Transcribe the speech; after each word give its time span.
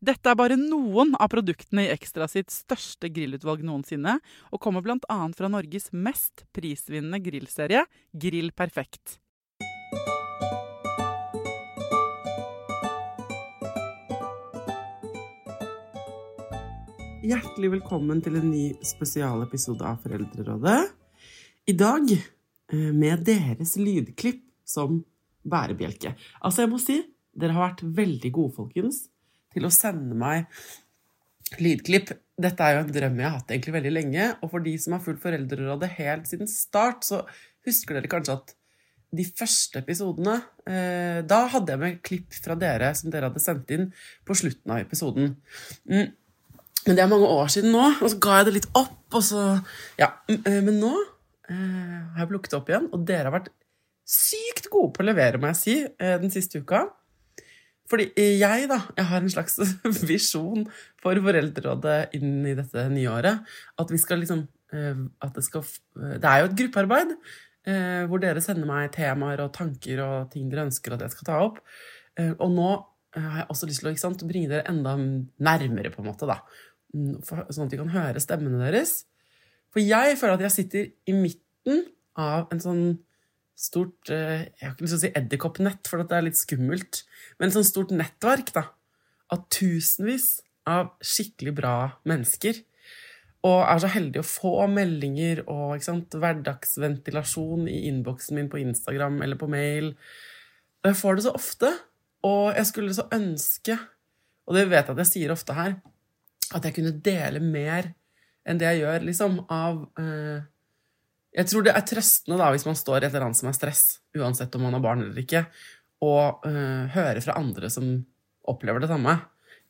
Dette 0.00 0.30
er 0.32 0.36
bare 0.38 0.56
noen 0.56 1.10
av 1.20 1.28
produktene 1.28 1.82
i 1.84 1.90
Ekstra 1.92 2.24
sitt 2.24 2.48
største 2.48 3.10
grillutvalg 3.12 3.60
noensinne, 3.68 4.14
og 4.48 4.60
kommer 4.64 4.80
bl.a. 4.80 5.16
fra 5.36 5.50
Norges 5.52 5.90
mest 5.92 6.46
prisvinnende 6.56 7.20
grillserie, 7.20 7.82
Grill 8.16 8.48
Perfekt. 8.56 9.18
Hjertelig 17.20 17.74
velkommen 17.76 18.24
til 18.24 18.40
en 18.40 18.48
ny 18.48 18.64
spesialepisode 18.80 19.84
av 19.84 20.00
Foreldrerådet. 20.00 20.80
I 21.68 21.76
dag 21.76 22.08
eh, 22.16 22.90
med 22.96 23.28
deres 23.28 23.76
lydklipp 23.76 24.46
som 24.64 25.02
bærebjelke. 25.44 26.16
Altså, 26.40 26.64
jeg 26.64 26.72
må 26.72 26.80
si, 26.80 27.02
dere 27.36 27.52
har 27.52 27.68
vært 27.68 27.88
veldig 28.00 28.38
gode, 28.40 28.56
folkens 28.56 29.10
til 29.54 29.66
å 29.66 29.72
sende 29.74 30.16
meg 30.18 30.46
lydklipp. 31.58 32.12
Dette 32.40 32.64
er 32.64 32.76
jo 32.76 32.84
en 32.84 32.94
drøm 32.94 33.18
jeg 33.20 33.26
har 33.26 33.36
hatt 33.38 33.52
egentlig 33.52 33.74
veldig 33.76 33.92
lenge, 33.92 34.30
og 34.40 34.52
for 34.52 34.64
de 34.64 34.76
som 34.80 34.94
har 34.96 35.04
fulgt 35.04 35.22
Foreldrerådet 35.24 35.90
helt 35.98 36.30
siden 36.30 36.50
start, 36.50 37.04
så 37.06 37.24
husker 37.66 37.98
dere 37.98 38.10
kanskje 38.10 38.38
at 38.38 38.54
de 39.10 39.24
første 39.26 39.80
episodene 39.80 40.36
eh, 40.70 41.18
Da 41.26 41.40
hadde 41.50 41.74
jeg 41.74 41.80
med 41.82 41.96
klipp 42.06 42.36
fra 42.44 42.54
dere 42.54 42.92
som 42.94 43.10
dere 43.10 43.26
hadde 43.26 43.42
sendt 43.42 43.72
inn 43.74 43.88
på 44.26 44.36
slutten 44.38 44.70
av 44.70 44.84
episoden. 44.84 45.32
Mm. 45.90 46.12
Men 46.86 46.96
det 46.96 47.02
er 47.02 47.10
mange 47.10 47.28
år 47.28 47.50
siden 47.52 47.74
nå, 47.74 47.88
og 47.98 48.06
så 48.12 48.20
ga 48.22 48.38
jeg 48.38 48.48
det 48.48 48.54
litt 48.60 48.70
opp, 48.78 49.00
og 49.12 49.24
så 49.26 49.42
Ja. 50.00 50.12
Eh, 50.30 50.60
men 50.62 50.78
nå 50.80 50.94
eh, 51.50 51.98
har 52.14 52.22
jeg 52.22 52.30
plukket 52.30 52.56
opp 52.60 52.70
igjen, 52.70 52.88
og 52.94 53.04
dere 53.08 53.28
har 53.28 53.36
vært 53.40 53.50
sykt 54.10 54.70
gode 54.70 54.94
på 54.94 55.04
å 55.04 55.10
levere, 55.10 55.38
må 55.38 55.50
jeg 55.52 55.60
si, 55.60 55.76
eh, 55.84 56.16
den 56.22 56.32
siste 56.32 56.62
uka. 56.62 56.86
Fordi 57.90 58.06
jeg, 58.14 58.68
da, 58.70 58.80
jeg 58.96 59.08
har 59.10 59.22
en 59.22 59.32
slags 59.32 59.58
visjon 60.10 60.66
for 61.02 61.18
Foreldrerådet 61.24 62.14
inn 62.18 62.44
i 62.46 62.56
dette 62.58 62.86
nye 62.92 63.10
året. 63.10 63.46
At 63.80 63.90
vi 63.90 63.98
skal 64.00 64.22
liksom 64.22 64.44
eh, 64.74 65.06
At 65.24 65.34
det 65.34 65.42
skal 65.46 65.64
Det 65.96 66.22
er 66.22 66.44
jo 66.44 66.50
et 66.50 66.58
gruppearbeid 66.60 67.16
eh, 67.66 68.04
hvor 68.08 68.22
dere 68.22 68.42
sender 68.44 68.68
meg 68.68 68.92
temaer 68.94 69.42
og 69.44 69.52
tanker 69.56 70.02
og 70.04 70.30
ting 70.32 70.48
dere 70.50 70.68
ønsker 70.68 70.94
at 70.94 71.04
jeg 71.06 71.16
skal 71.16 71.28
ta 71.28 71.42
opp. 71.48 71.60
Eh, 72.18 72.32
og 72.38 72.54
nå 72.54 72.70
har 73.16 73.42
jeg 73.42 73.50
også 73.50 73.66
lyst 73.66 73.82
til 73.82 73.90
å 73.90 73.94
sant, 73.98 74.26
bringe 74.28 74.50
dere 74.52 74.68
enda 74.70 74.94
nærmere, 74.94 75.90
på 75.90 76.02
en 76.02 76.10
måte, 76.12 76.28
da. 76.30 76.38
Mm, 76.94 77.16
sånn 77.26 77.64
at 77.66 77.72
vi 77.74 77.80
kan 77.80 77.90
høre 77.90 78.22
stemmene 78.22 78.60
deres. 78.62 79.00
For 79.74 79.82
jeg 79.82 80.18
føler 80.18 80.38
at 80.38 80.44
jeg 80.46 80.56
sitter 80.56 80.86
i 81.10 81.14
midten 81.16 81.84
av 82.18 82.50
en 82.54 82.62
sånn 82.62 82.84
stort 83.60 84.10
Jeg 84.10 84.50
har 84.62 84.74
ikke 84.74 84.86
lyst 84.86 84.94
til 84.96 85.00
å 85.00 85.04
si 85.04 85.12
edderkoppnett, 85.20 85.88
for 85.90 86.02
det 86.02 86.16
er 86.16 86.26
litt 86.26 86.40
skummelt. 86.40 87.02
Men 87.38 87.50
et 87.50 87.58
sånt 87.58 87.68
stort 87.68 87.94
nettverk 87.94 88.54
da, 88.56 88.64
av 89.30 89.44
tusenvis 89.52 90.40
av 90.70 90.94
skikkelig 91.04 91.54
bra 91.56 91.74
mennesker. 92.08 92.62
Og 93.48 93.60
er 93.64 93.78
så 93.80 93.88
heldig 93.88 94.20
å 94.20 94.26
få 94.26 94.54
meldinger 94.68 95.44
og 95.48 95.80
sant, 95.84 96.12
hverdagsventilasjon 96.12 97.68
i 97.72 97.86
innboksen 97.88 98.36
min 98.36 98.50
på 98.52 98.60
Instagram 98.60 99.22
eller 99.24 99.40
på 99.40 99.48
mail. 99.50 99.94
Jeg 100.84 100.98
får 101.00 101.16
det 101.16 101.24
så 101.28 101.36
ofte. 101.36 101.70
Og 102.26 102.50
jeg 102.52 102.68
skulle 102.68 102.92
så 102.92 103.06
ønske, 103.16 103.78
og 104.44 104.56
det 104.56 104.66
vet 104.68 104.84
jeg 104.84 104.92
at 104.92 104.98
jeg 105.00 105.08
sier 105.08 105.32
ofte 105.32 105.54
her, 105.56 105.78
at 106.52 106.66
jeg 106.66 106.76
kunne 106.76 106.98
dele 107.00 107.40
mer 107.40 107.94
enn 108.44 108.60
det 108.60 108.66
jeg 108.66 108.82
gjør, 108.82 109.06
liksom, 109.06 109.38
av 109.52 109.86
eh, 110.00 110.42
Jeg 111.36 111.46
tror 111.46 111.66
det 111.66 111.74
er 111.76 111.84
trøstende 111.86 112.38
da, 112.40 112.48
hvis 112.50 112.66
man 112.66 112.78
står 112.78 112.98
i 112.98 113.06
et 113.06 113.12
eller 113.12 113.28
annet 113.28 113.38
som 113.38 113.50
er 113.50 113.56
stress, 113.56 113.84
uansett 114.18 114.54
om 114.58 114.64
man 114.66 114.74
har 114.74 114.82
barn 114.82 115.04
eller 115.04 115.22
ikke, 115.22 115.44
og 116.02 116.46
uh, 116.48 116.88
høre 116.90 117.22
fra 117.22 117.36
andre 117.38 117.70
som 117.70 117.92
opplever 118.50 118.82
det 118.82 118.90
samme. 118.90 119.14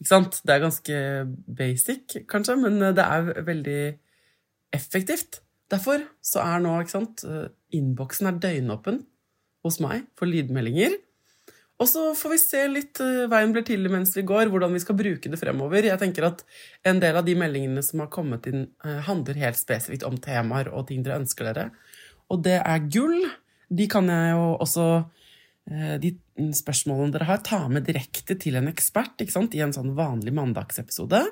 Ikke 0.00 0.08
sant? 0.08 0.38
Det 0.46 0.54
er 0.54 0.62
ganske 0.62 1.00
basic, 1.58 2.16
kanskje, 2.30 2.56
men 2.62 2.78
eh, 2.80 2.94
det 2.96 3.04
er 3.04 3.42
veldig 3.44 3.80
effektivt. 4.72 5.42
Derfor 5.70 6.06
så 6.24 6.40
er 6.40 6.62
nå 6.64 6.72
eh, 6.80 7.50
innboksen 7.76 8.40
døgnåpen 8.40 9.02
hos 9.66 9.76
meg 9.84 10.06
for 10.16 10.30
lydmeldinger. 10.30 10.96
Og 11.80 11.88
så 11.88 12.10
får 12.16 12.32
vi 12.34 12.38
se 12.42 12.62
litt 12.68 13.00
veien 13.32 13.54
blir 13.54 13.64
til 13.64 13.86
mens 13.88 14.12
vi 14.12 14.26
går, 14.28 14.50
hvordan 14.52 14.74
vi 14.76 14.82
skal 14.82 14.98
bruke 14.98 15.30
det 15.32 15.38
fremover. 15.40 15.86
Jeg 15.88 15.96
tenker 16.02 16.26
at 16.28 16.42
En 16.84 17.00
del 17.00 17.16
av 17.16 17.24
de 17.24 17.32
meldingene 17.40 17.80
som 17.82 18.02
har 18.04 18.10
kommet 18.12 18.44
inn, 18.50 18.66
handler 18.84 19.40
helt 19.40 19.56
spesifikt 19.56 20.04
om 20.04 20.18
temaer 20.20 20.68
og 20.68 20.90
ting 20.90 21.00
dere 21.06 21.22
ønsker 21.22 21.48
dere. 21.48 21.70
Og 22.28 22.44
det 22.44 22.58
er 22.60 22.84
gull. 22.92 23.24
De 23.72 23.88
kan 23.88 24.12
jeg 24.12 24.34
jo 24.36 24.44
også 24.60 24.86
Eh, 25.70 25.96
de 26.02 26.14
spørsmålene 26.56 27.14
dere 27.14 27.28
har, 27.28 27.42
ta 27.46 27.62
med 27.70 27.86
direkte 27.86 28.36
til 28.40 28.58
en 28.58 28.70
ekspert 28.70 29.20
i 29.22 29.62
en 29.62 29.74
sånn 29.74 29.94
vanlig 29.98 30.32
mandagsepisode. 30.34 31.22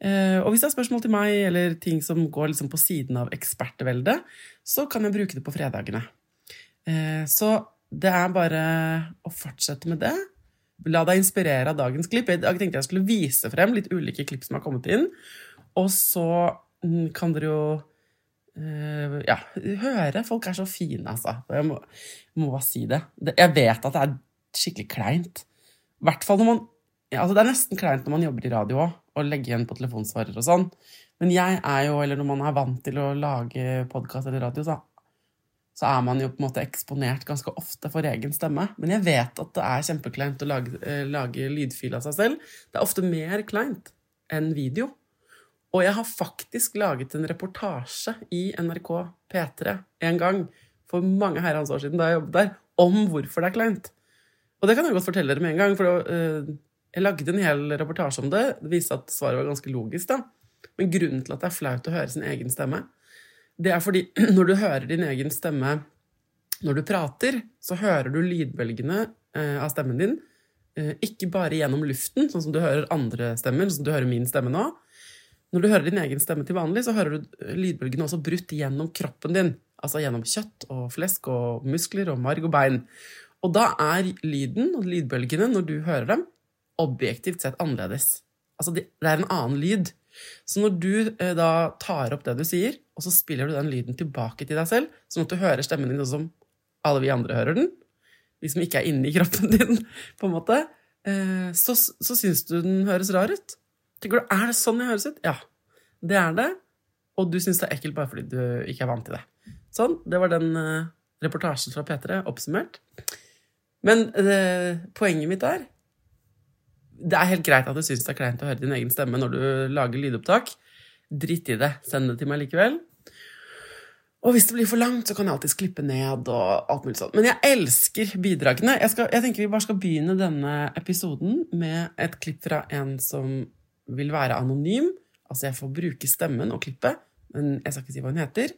Eh, 0.00 0.38
og 0.40 0.52
hvis 0.52 0.62
det 0.62 0.70
er 0.70 0.76
spørsmål 0.76 1.02
til 1.04 1.12
meg, 1.12 1.32
eller 1.50 1.76
ting 1.80 2.02
som 2.04 2.22
går 2.32 2.52
liksom 2.52 2.70
på 2.72 2.80
siden 2.80 3.18
av 3.20 3.32
ekspertveldet, 3.36 4.24
så 4.64 4.86
kan 4.88 5.04
jeg 5.04 5.16
bruke 5.16 5.38
det 5.38 5.44
på 5.44 5.54
fredagene. 5.54 6.04
Eh, 6.86 7.24
så 7.28 7.58
det 7.90 8.12
er 8.12 8.32
bare 8.34 8.62
å 9.26 9.32
fortsette 9.32 9.90
med 9.90 10.02
det. 10.02 10.14
La 10.92 11.04
deg 11.08 11.20
inspirere 11.20 11.72
av 11.72 11.78
dagens 11.78 12.08
klipp. 12.10 12.30
Jeg 12.32 12.42
tenkte 12.42 12.80
jeg 12.80 12.88
skulle 12.88 13.06
vise 13.08 13.50
frem 13.52 13.74
litt 13.76 13.90
ulike 13.94 14.26
klipp 14.28 14.44
som 14.44 14.58
har 14.58 14.64
kommet 14.64 14.88
inn. 14.92 15.06
Og 15.78 15.88
så 15.92 16.26
mm, 16.84 17.12
kan 17.16 17.36
dere 17.36 17.52
jo 17.52 17.60
Uh, 18.56 19.18
ja, 19.28 19.34
høre. 19.82 20.22
Folk 20.24 20.46
er 20.48 20.54
så 20.56 20.64
fine, 20.64 21.04
altså. 21.10 21.34
Jeg 21.52 21.66
må, 21.68 21.74
må 22.40 22.46
bare 22.54 22.64
si 22.64 22.86
det. 22.88 23.02
Jeg 23.36 23.52
vet 23.52 23.84
at 23.84 23.92
det 23.92 24.00
er 24.00 24.14
skikkelig 24.56 24.86
kleint. 24.94 25.42
Hvert 26.00 26.24
fall 26.24 26.40
når 26.40 26.48
man 26.48 26.62
altså 27.12 27.36
Det 27.36 27.42
er 27.42 27.48
nesten 27.50 27.78
kleint 27.78 28.06
når 28.06 28.14
man 28.16 28.24
jobber 28.24 28.46
i 28.48 28.50
radio 28.50 28.78
òg, 28.82 28.94
og 29.16 29.28
legger 29.28 29.52
igjen 29.52 29.66
på 29.68 29.76
telefonsvarer 29.78 30.40
og 30.40 30.44
sånn. 30.44 30.64
Men 31.22 31.30
jeg 31.32 31.60
er 31.60 31.82
jo, 31.86 32.00
eller 32.02 32.18
når 32.18 32.28
man 32.32 32.42
er 32.48 32.56
vant 32.56 32.80
til 32.84 32.98
å 33.00 33.12
lage 33.16 33.84
podkast 33.92 34.28
eller 34.28 34.42
radio, 34.48 34.64
så, 34.66 34.80
så, 35.76 35.84
er 35.90 36.04
man 36.06 36.20
jo 36.22 36.30
på 36.32 36.40
en 36.40 36.46
måte 36.46 36.62
eksponert 36.64 37.26
ganske 37.28 37.52
ofte 37.60 37.90
for 37.92 38.06
egen 38.08 38.32
stemme. 38.32 38.70
Men 38.80 38.94
jeg 38.96 39.04
vet 39.04 39.42
at 39.42 39.50
det 39.58 39.64
er 39.64 39.88
kjempekleint 39.90 40.44
å 40.44 40.48
lage, 40.48 40.78
eh, 40.80 41.02
lage 41.04 41.50
lydfil 41.52 41.98
av 41.98 42.06
seg 42.06 42.16
selv. 42.16 42.54
Det 42.72 42.80
er 42.80 42.86
ofte 42.86 43.04
mer 43.04 43.44
kleint 43.48 43.92
enn 44.32 44.54
video. 44.56 44.88
Og 45.76 45.84
jeg 45.84 45.92
har 45.98 46.08
faktisk 46.08 46.78
laget 46.80 47.14
en 47.16 47.26
reportasje 47.28 48.14
i 48.32 48.48
NRK 48.56 48.90
P3 49.32 49.76
en 50.08 50.20
gang, 50.22 50.46
for 50.88 51.04
mange 51.04 51.42
herrens 51.44 51.72
år 51.74 51.82
siden 51.82 52.00
da 52.00 52.08
jeg 52.08 52.20
jobbet 52.20 52.38
der, 52.38 52.54
om 52.80 52.96
hvorfor 53.10 53.42
det 53.42 53.50
er 53.50 53.56
kleint. 53.56 53.90
Og 54.62 54.70
det 54.70 54.76
kan 54.78 54.86
jeg 54.86 54.96
godt 54.96 55.08
fortelle 55.10 55.34
dere 55.34 55.44
med 55.44 55.56
en 55.56 55.60
gang, 55.60 55.76
for 55.76 56.06
uh, 56.06 56.48
jeg 56.94 57.04
lagde 57.04 57.32
en 57.32 57.42
hel 57.42 57.64
reportasje 57.76 58.22
om 58.24 58.30
det. 58.32 58.44
Det 58.62 58.72
viste 58.72 58.96
at 58.96 59.12
svaret 59.12 59.40
var 59.40 59.50
ganske 59.50 59.72
logisk, 59.72 60.08
da. 60.08 60.22
Men 60.80 60.92
grunnen 60.92 61.24
til 61.26 61.34
at 61.34 61.42
det 61.42 61.50
er 61.50 61.56
flaut 61.56 61.88
å 61.90 61.94
høre 61.94 62.12
sin 62.12 62.24
egen 62.24 62.52
stemme, 62.52 62.86
det 63.62 63.72
er 63.72 63.82
fordi 63.84 64.06
når 64.36 64.48
du 64.48 64.54
hører 64.60 64.88
din 64.90 65.04
egen 65.06 65.32
stemme 65.34 65.78
når 66.64 66.78
du 66.78 66.86
prater, 66.88 67.42
så 67.60 67.76
hører 67.76 68.08
du 68.08 68.22
lydbølgene 68.24 69.02
uh, 69.36 69.58
av 69.60 69.68
stemmen 69.72 70.00
din 70.00 70.14
uh, 70.16 70.94
ikke 71.04 71.28
bare 71.32 71.58
gjennom 71.58 71.84
luften, 71.84 72.30
sånn 72.32 72.46
som 72.46 72.54
du 72.54 72.62
hører 72.62 72.88
andre 72.94 73.34
stemmer, 73.40 73.68
sånn 73.68 73.82
som 73.82 73.88
du 73.88 73.92
hører 73.92 74.08
min 74.08 74.24
stemme 74.28 74.52
nå. 74.52 74.70
Når 75.54 75.62
du 75.62 75.68
hører 75.70 75.86
din 75.88 76.00
egen 76.02 76.20
stemme 76.20 76.46
til 76.48 76.56
vanlig, 76.56 76.86
så 76.86 76.94
hører 76.96 77.16
du 77.18 77.52
lydbølgene 77.56 78.06
også 78.06 78.18
brutt 78.24 78.52
gjennom 78.56 78.88
kroppen 78.96 79.36
din. 79.36 79.52
Altså 79.84 80.00
gjennom 80.02 80.24
kjøtt 80.26 80.66
og 80.72 80.88
flesk 80.94 81.28
og 81.30 81.68
muskler 81.68 82.10
og 82.12 82.20
marg 82.20 82.48
og 82.48 82.52
bein. 82.54 82.80
Og 83.44 83.52
da 83.54 83.68
er 83.80 84.08
lyden 84.24 84.72
og 84.78 84.88
lydbølgene, 84.88 85.48
når 85.52 85.68
du 85.68 85.76
hører 85.86 86.08
dem, 86.14 86.24
objektivt 86.82 87.44
sett 87.44 87.56
annerledes. 87.62 88.22
Altså 88.60 88.74
det 88.76 88.88
er 89.04 89.20
en 89.20 89.30
annen 89.32 89.60
lyd. 89.60 89.92
Så 90.48 90.62
når 90.62 90.76
du 90.82 90.92
eh, 91.10 91.34
da 91.36 91.50
tar 91.82 92.14
opp 92.16 92.24
det 92.26 92.36
du 92.38 92.44
sier, 92.46 92.78
og 92.96 93.04
så 93.04 93.12
spiller 93.14 93.48
du 93.48 93.56
den 93.56 93.70
lyden 93.72 93.98
tilbake 93.98 94.46
til 94.46 94.58
deg 94.58 94.68
selv, 94.70 95.02
sånn 95.12 95.26
at 95.26 95.34
du 95.34 95.40
hører 95.40 95.66
stemmen 95.66 95.92
din 95.92 96.00
sånn 96.02 96.12
som 96.12 96.26
alle 96.86 97.02
vi 97.02 97.12
andre 97.12 97.36
hører 97.36 97.58
den, 97.58 97.70
vi 98.42 98.50
som 98.52 98.62
ikke 98.62 98.82
er 98.82 98.90
inni 98.90 99.12
kroppen 99.14 99.52
din, 99.52 99.80
på 100.20 100.28
en 100.28 100.36
måte, 100.36 100.62
eh, 101.08 101.48
så, 101.56 101.76
så 101.76 102.18
syns 102.18 102.44
du 102.48 102.58
den 102.60 102.84
høres 102.88 103.12
rar 103.16 103.32
ut. 103.32 103.58
Tenker 104.02 104.22
du, 104.22 104.28
Er 104.32 104.50
det 104.50 104.58
sånn 104.58 104.82
jeg 104.82 104.92
høres 104.92 105.08
ut? 105.08 105.22
Ja, 105.24 105.38
det 106.04 106.20
er 106.20 106.36
det. 106.36 106.50
Og 107.16 107.30
du 107.32 107.38
syns 107.40 107.62
det 107.62 107.70
er 107.70 107.78
ekkelt 107.78 107.96
bare 107.96 108.10
fordi 108.10 108.26
du 108.28 108.40
ikke 108.68 108.84
er 108.84 108.90
vant 108.92 109.06
til 109.08 109.16
det. 109.16 109.22
Sånn, 109.76 109.98
det 110.08 110.20
var 110.20 110.32
den 110.32 110.50
eh, 110.60 110.90
reportasjen 111.24 111.74
fra 111.74 111.84
P3 111.86 112.22
oppsummert. 112.28 112.80
Men 113.86 114.08
eh, 114.20 114.84
poenget 114.96 115.30
mitt 115.30 115.44
er 115.46 115.64
Det 116.96 117.18
er 117.18 117.32
helt 117.34 117.46
greit 117.46 117.68
at 117.68 117.76
du 117.76 117.84
syns 117.84 118.04
det 118.04 118.12
er 118.14 118.18
kleint 118.18 118.42
å 118.42 118.48
høre 118.48 118.62
din 118.62 118.74
egen 118.76 118.92
stemme 118.92 119.20
når 119.20 119.32
du 119.34 119.40
lager 119.76 120.00
lydopptak. 120.00 120.52
Dritt 121.06 121.50
i 121.52 121.58
det. 121.60 121.76
Send 121.86 122.10
det 122.10 122.18
til 122.20 122.30
meg 122.30 122.44
likevel. 122.44 122.80
Og 124.26 124.34
hvis 124.34 124.48
det 124.48 124.56
blir 124.56 124.66
for 124.66 124.80
langt, 124.80 125.06
så 125.06 125.14
kan 125.14 125.28
jeg 125.28 125.36
alltids 125.36 125.54
klippe 125.58 125.84
ned. 125.86 126.26
og 126.26 126.70
alt 126.72 126.86
mulig 126.86 126.98
sånt. 126.98 127.14
Men 127.14 127.28
jeg 127.28 127.38
elsker 127.46 128.16
bidragene. 128.22 128.78
Jeg, 128.80 128.90
skal, 128.90 129.10
jeg, 129.12 129.22
tenker 129.22 129.44
vi 129.44 129.50
bare 129.52 129.66
skal 129.66 129.78
begynne 129.78 130.16
denne 130.18 130.54
episoden 130.78 131.44
med 131.54 131.94
et 132.02 132.16
klipp 132.22 132.40
fra 132.48 132.64
en 132.74 132.96
som 133.02 133.44
vil 133.86 134.10
være 134.10 134.40
anonym. 134.40 134.90
Altså, 135.30 135.46
jeg 135.46 135.58
får 135.60 135.70
bruke 135.78 136.10
stemmen 136.10 136.50
og 136.54 136.64
klippet, 136.64 136.98
men 137.34 137.60
jeg 137.60 137.74
skal 137.74 137.84
ikke 137.84 137.94
si 137.94 138.02
hva 138.02 138.14
hun 138.14 138.22
heter. 138.24 138.56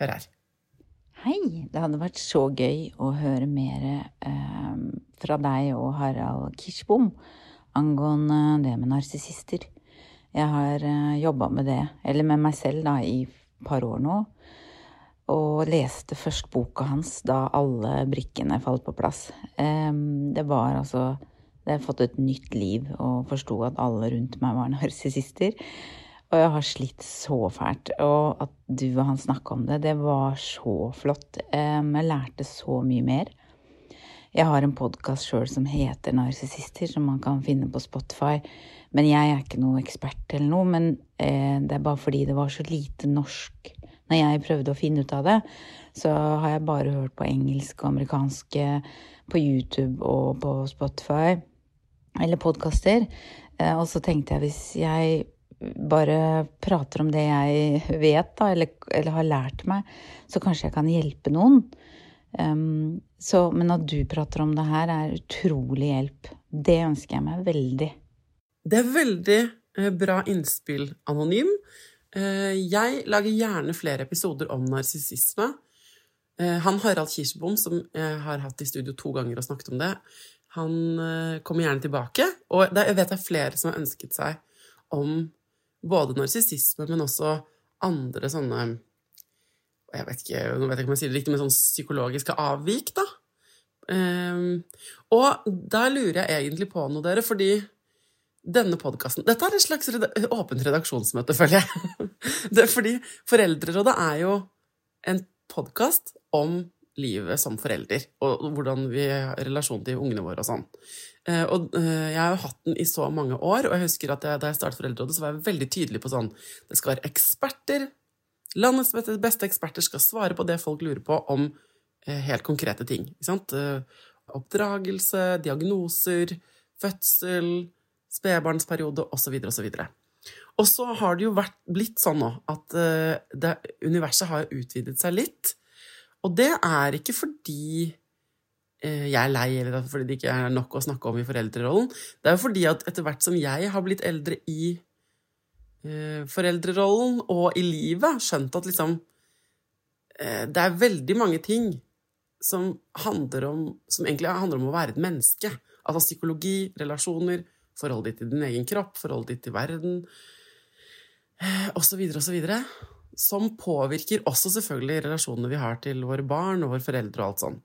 Hør 0.00 0.14
her. 0.14 0.26
Hei, 1.24 1.38
det 1.72 1.80
hadde 1.80 2.00
vært 2.00 2.20
så 2.20 2.46
gøy 2.52 2.90
å 3.00 3.12
høre 3.16 3.46
mer 3.48 3.84
eh, 4.24 4.74
fra 5.20 5.38
deg 5.40 5.70
og 5.76 5.94
Harald 6.00 6.56
Kirsbom 6.60 7.10
angående 7.78 8.58
det 8.64 8.74
med 8.80 8.90
narsissister. 8.92 9.66
Jeg 10.34 10.50
har 10.50 10.82
eh, 10.82 11.18
jobba 11.22 11.50
med 11.52 11.68
det, 11.70 11.82
eller 12.02 12.26
med 12.26 12.42
meg 12.46 12.56
selv, 12.58 12.84
da, 12.86 12.98
i 13.02 13.24
et 13.26 13.66
par 13.66 13.84
år 13.86 14.00
nå. 14.02 14.20
Og 15.34 15.64
leste 15.70 16.18
først 16.18 16.50
boka 16.52 16.84
hans 16.90 17.22
da 17.24 17.46
alle 17.56 18.02
brikkene 18.10 18.60
falt 18.60 18.84
på 18.84 18.92
plass. 18.92 19.30
Det 19.56 20.42
var 20.44 20.74
altså 20.82 21.14
Det 21.64 21.78
har 21.78 21.80
fått 21.80 22.02
et 22.04 22.18
nytt 22.20 22.52
liv 22.52 22.90
og 22.98 23.30
forsto 23.30 23.62
at 23.64 23.78
alle 23.80 24.10
rundt 24.12 24.36
meg 24.42 24.58
var 24.58 24.68
narsissister. 24.74 25.56
Og 26.28 26.42
jeg 26.42 26.50
har 26.50 26.66
slitt 26.66 27.06
så 27.06 27.38
fælt. 27.48 27.94
Og 28.04 28.42
at 28.44 28.52
du 28.66 28.88
og 28.90 29.06
han 29.06 29.20
snakka 29.22 29.54
om 29.54 29.64
det, 29.70 29.80
det 29.86 29.94
var 29.96 30.36
så 30.36 30.90
flott. 30.92 31.38
Jeg 31.48 32.04
lærte 32.10 32.44
så 32.44 32.82
mye 32.84 33.06
mer. 33.06 33.32
Jeg 34.34 34.48
har 34.50 34.64
en 34.66 34.72
podkast 34.74 35.28
sjøl 35.28 35.44
som 35.46 35.62
heter 35.70 36.14
Narsissister, 36.18 36.88
som 36.90 37.04
man 37.06 37.20
kan 37.22 37.38
finne 37.46 37.68
på 37.70 37.78
Spotify. 37.78 38.40
Men 38.90 39.06
jeg 39.06 39.30
er 39.30 39.44
ikke 39.44 39.60
noe 39.62 39.78
ekspert 39.78 40.34
eller 40.34 40.48
noe, 40.50 40.66
men 40.66 40.88
eh, 41.22 41.60
det 41.62 41.76
er 41.76 41.84
bare 41.84 42.00
fordi 42.02 42.24
det 42.26 42.34
var 42.34 42.50
så 42.50 42.66
lite 42.66 43.06
norsk 43.06 43.70
når 44.10 44.18
jeg 44.18 44.42
prøvde 44.48 44.74
å 44.74 44.78
finne 44.80 45.04
ut 45.06 45.14
av 45.14 45.28
det. 45.28 45.36
Så 45.94 46.10
har 46.10 46.56
jeg 46.56 46.64
bare 46.66 46.96
hørt 46.96 47.14
på 47.14 47.28
engelsk 47.28 47.84
og 47.84 47.92
amerikanske 47.92 48.66
på 49.30 49.38
YouTube 49.38 50.02
og 50.02 50.42
på 50.42 50.56
Spotify, 50.72 51.38
eller 52.18 52.42
podkaster. 52.42 53.06
Eh, 53.54 53.78
og 53.78 53.86
så 53.86 54.02
tenkte 54.02 54.34
jeg 54.34 54.48
hvis 54.48 54.62
jeg 54.82 55.24
bare 55.62 56.48
prater 56.58 57.06
om 57.06 57.14
det 57.14 57.22
jeg 57.22 57.98
vet, 58.02 58.34
da, 58.34 58.50
eller, 58.50 58.74
eller, 58.90 59.14
har 59.14 59.30
lært 59.30 59.62
meg, 59.70 59.86
så 60.26 60.42
kanskje 60.42 60.72
jeg 60.72 60.80
kan 60.82 60.90
hjelpe 60.90 61.30
noen. 61.30 61.62
Um, 62.38 63.00
så, 63.20 63.46
men 63.54 63.70
at 63.72 63.84
du 63.88 63.98
prater 64.10 64.42
om 64.44 64.54
det 64.56 64.64
her, 64.68 64.90
er 64.90 65.18
utrolig 65.18 65.90
hjelp. 65.92 66.30
Det 66.50 66.78
ønsker 66.86 67.18
jeg 67.18 67.24
meg 67.24 67.44
veldig. 67.46 67.90
Det 68.64 68.80
er 68.80 68.94
veldig 68.94 69.40
eh, 69.78 69.90
bra 69.96 70.20
innspill, 70.30 70.86
Anonym. 71.10 71.50
Eh, 72.14 72.54
jeg 72.60 73.04
lager 73.10 73.32
gjerne 73.32 73.76
flere 73.76 74.06
episoder 74.08 74.50
om 74.54 74.64
narsissisme. 74.68 75.50
Eh, 76.40 76.58
han 76.64 76.80
Harald 76.84 77.12
Kirsebom, 77.12 77.58
som 77.60 77.80
jeg 77.80 78.20
har 78.24 78.44
hatt 78.44 78.64
i 78.64 78.68
studio 78.68 78.96
to 78.98 79.12
ganger 79.16 79.40
og 79.40 79.46
snakket 79.46 79.72
om 79.72 79.82
det, 79.82 79.92
han 80.54 80.74
kommer 81.42 81.64
gjerne 81.64 81.82
tilbake. 81.82 82.26
Og 82.54 82.68
jeg 82.68 82.94
vet 82.94 83.08
det 83.10 83.16
er 83.16 83.24
flere 83.24 83.58
som 83.58 83.72
har 83.72 83.80
ønsket 83.80 84.14
seg 84.14 84.36
om 84.94 85.24
både 85.82 86.14
narsissisme, 86.14 86.86
men 86.86 87.02
også 87.02 87.32
andre 87.82 88.30
sånne 88.30 88.60
jeg 89.94 90.06
vet 90.08 90.24
ikke, 90.24 90.40
nå 90.58 90.68
vet 90.68 90.78
jeg 90.78 90.84
ikke 90.84 90.90
om 90.90 90.96
jeg 90.96 91.02
sier 91.02 91.12
det 91.12 91.20
riktig, 91.20 91.34
men 91.34 91.42
sånn 91.44 91.54
psykologiske 91.54 92.36
avvik, 92.40 92.94
da. 92.96 93.04
Um, 93.84 94.62
og 95.12 95.44
der 95.44 95.90
lurer 95.92 96.22
jeg 96.22 96.46
egentlig 96.46 96.70
på 96.72 96.86
noe, 96.88 97.04
dere, 97.04 97.24
fordi 97.24 97.50
denne 98.44 98.78
podkasten 98.80 99.26
Dette 99.28 99.44
er 99.44 99.56
et 99.56 99.64
slags 99.64 99.90
reda 99.92 100.08
åpent 100.32 100.62
redaksjonsmøte, 100.64 101.36
føler 101.36 101.60
jeg. 101.60 102.08
det 102.54 102.64
er 102.64 102.70
fordi 102.70 102.94
Foreldrerådet 103.28 103.96
er 104.06 104.20
jo 104.24 104.34
en 105.08 105.20
podkast 105.52 106.14
om 106.34 106.62
livet 107.00 107.40
som 107.42 107.56
forelder, 107.58 108.04
og 108.22 108.44
hvordan 108.54 108.86
vi 108.92 109.08
har 109.10 109.40
relasjon 109.42 109.82
til 109.86 109.98
ungene 109.98 110.22
våre 110.24 110.44
og 110.44 110.46
sånn. 110.46 110.62
Eh, 111.26 111.42
og 111.42 111.74
eh, 111.78 112.12
jeg 112.12 112.20
har 112.20 112.34
jo 112.36 112.42
hatt 112.44 112.60
den 112.68 112.78
i 112.78 112.86
så 112.86 113.08
mange 113.10 113.38
år, 113.38 113.66
og 113.66 113.74
jeg 113.74 113.88
husker 113.88 114.12
at 114.14 114.26
jeg, 114.28 114.40
da 114.42 114.50
jeg 114.50 114.58
startet 114.60 114.78
Foreldrerådet, 114.78 115.16
så 115.16 115.24
var 115.24 115.32
jeg 115.32 115.46
veldig 115.48 115.68
tydelig 115.74 116.02
på 116.04 116.12
sånn 116.12 116.30
Det 116.68 116.78
skal 116.78 116.94
være 116.94 117.08
eksperter. 117.10 117.88
Landets 118.60 118.92
beste 119.22 119.48
eksperter 119.48 119.84
skal 119.84 120.02
svare 120.02 120.36
på 120.38 120.46
det 120.46 120.60
folk 120.62 120.84
lurer 120.86 121.02
på 121.04 121.16
om 121.32 121.48
eh, 122.06 122.20
helt 122.28 122.44
konkrete 122.46 122.86
ting. 122.88 123.08
Sant? 123.24 123.54
Oppdragelse, 124.34 125.24
diagnoser, 125.44 126.36
fødsel, 126.80 127.50
spedbarnsperiode 128.14 129.08
osv. 129.14 129.40
osv. 129.50 129.68
Og 130.60 130.68
så 130.70 130.86
har 131.00 131.18
det 131.18 131.26
jo 131.26 131.34
vært, 131.36 131.58
blitt 131.66 131.98
sånn 132.00 132.22
nå 132.22 132.30
at 132.48 132.76
det, 133.34 133.56
universet 133.84 134.30
har 134.30 134.46
utvidet 134.54 134.96
seg 135.02 135.18
litt. 135.18 135.56
Og 136.24 136.32
det 136.38 136.52
er 136.54 136.96
ikke 136.96 137.16
fordi 137.16 137.90
Eh, 138.84 139.06
jeg 139.08 139.16
er 139.16 139.32
lei, 139.32 139.50
eller 139.62 139.84
fordi 139.88 140.08
det 140.08 140.18
ikke 140.18 140.32
er 140.32 140.50
nok 140.52 140.74
å 140.76 140.82
snakke 140.84 141.08
om 141.08 141.20
i 141.20 141.24
foreldrerollen. 141.24 141.86
Det 142.20 142.30
er 142.30 142.36
jo 142.36 142.42
fordi 142.42 142.64
at 142.68 142.82
etter 142.90 143.06
hvert 143.06 143.24
som 143.24 143.36
jeg 143.38 143.70
har 143.72 143.84
blitt 143.84 144.04
eldre 144.04 144.40
i 144.50 144.74
eh, 144.74 144.82
foreldrerollen 146.30 147.18
og 147.32 147.58
i 147.58 147.64
livet, 147.64 148.22
skjønt 148.24 148.56
at 148.56 148.68
liksom 148.70 148.94
eh, 150.20 150.44
Det 150.48 150.62
er 150.62 150.78
veldig 150.80 151.16
mange 151.20 151.40
ting 151.44 151.72
som 152.44 152.70
handler 153.04 153.48
om 153.48 153.66
Som 153.88 154.06
egentlig 154.06 154.32
handler 154.32 154.60
om 154.60 154.70
å 154.70 154.74
være 154.74 154.94
et 154.94 155.02
menneske. 155.02 155.50
Altså 155.84 156.02
psykologi, 156.04 156.72
relasjoner, 156.80 157.44
forholdet 157.76 158.14
ditt 158.14 158.22
til 158.22 158.32
din 158.32 158.46
egen 158.46 158.66
kropp, 158.68 158.96
forholdet 159.00 159.34
ditt 159.34 159.42
til 159.46 159.54
verden, 159.56 160.02
osv., 161.76 162.00
osv. 162.16 162.38
Som 163.18 163.50
påvirker 163.60 164.24
også 164.28 164.52
selvfølgelig 164.56 165.04
relasjonene 165.06 165.50
vi 165.52 165.60
har 165.60 165.78
til 165.84 166.04
våre 166.08 166.24
barn 166.26 166.64
og 166.64 166.74
våre 166.74 166.84
foreldre 166.84 167.22
og 167.22 167.28
alt 167.28 167.44
sånn. 167.44 167.58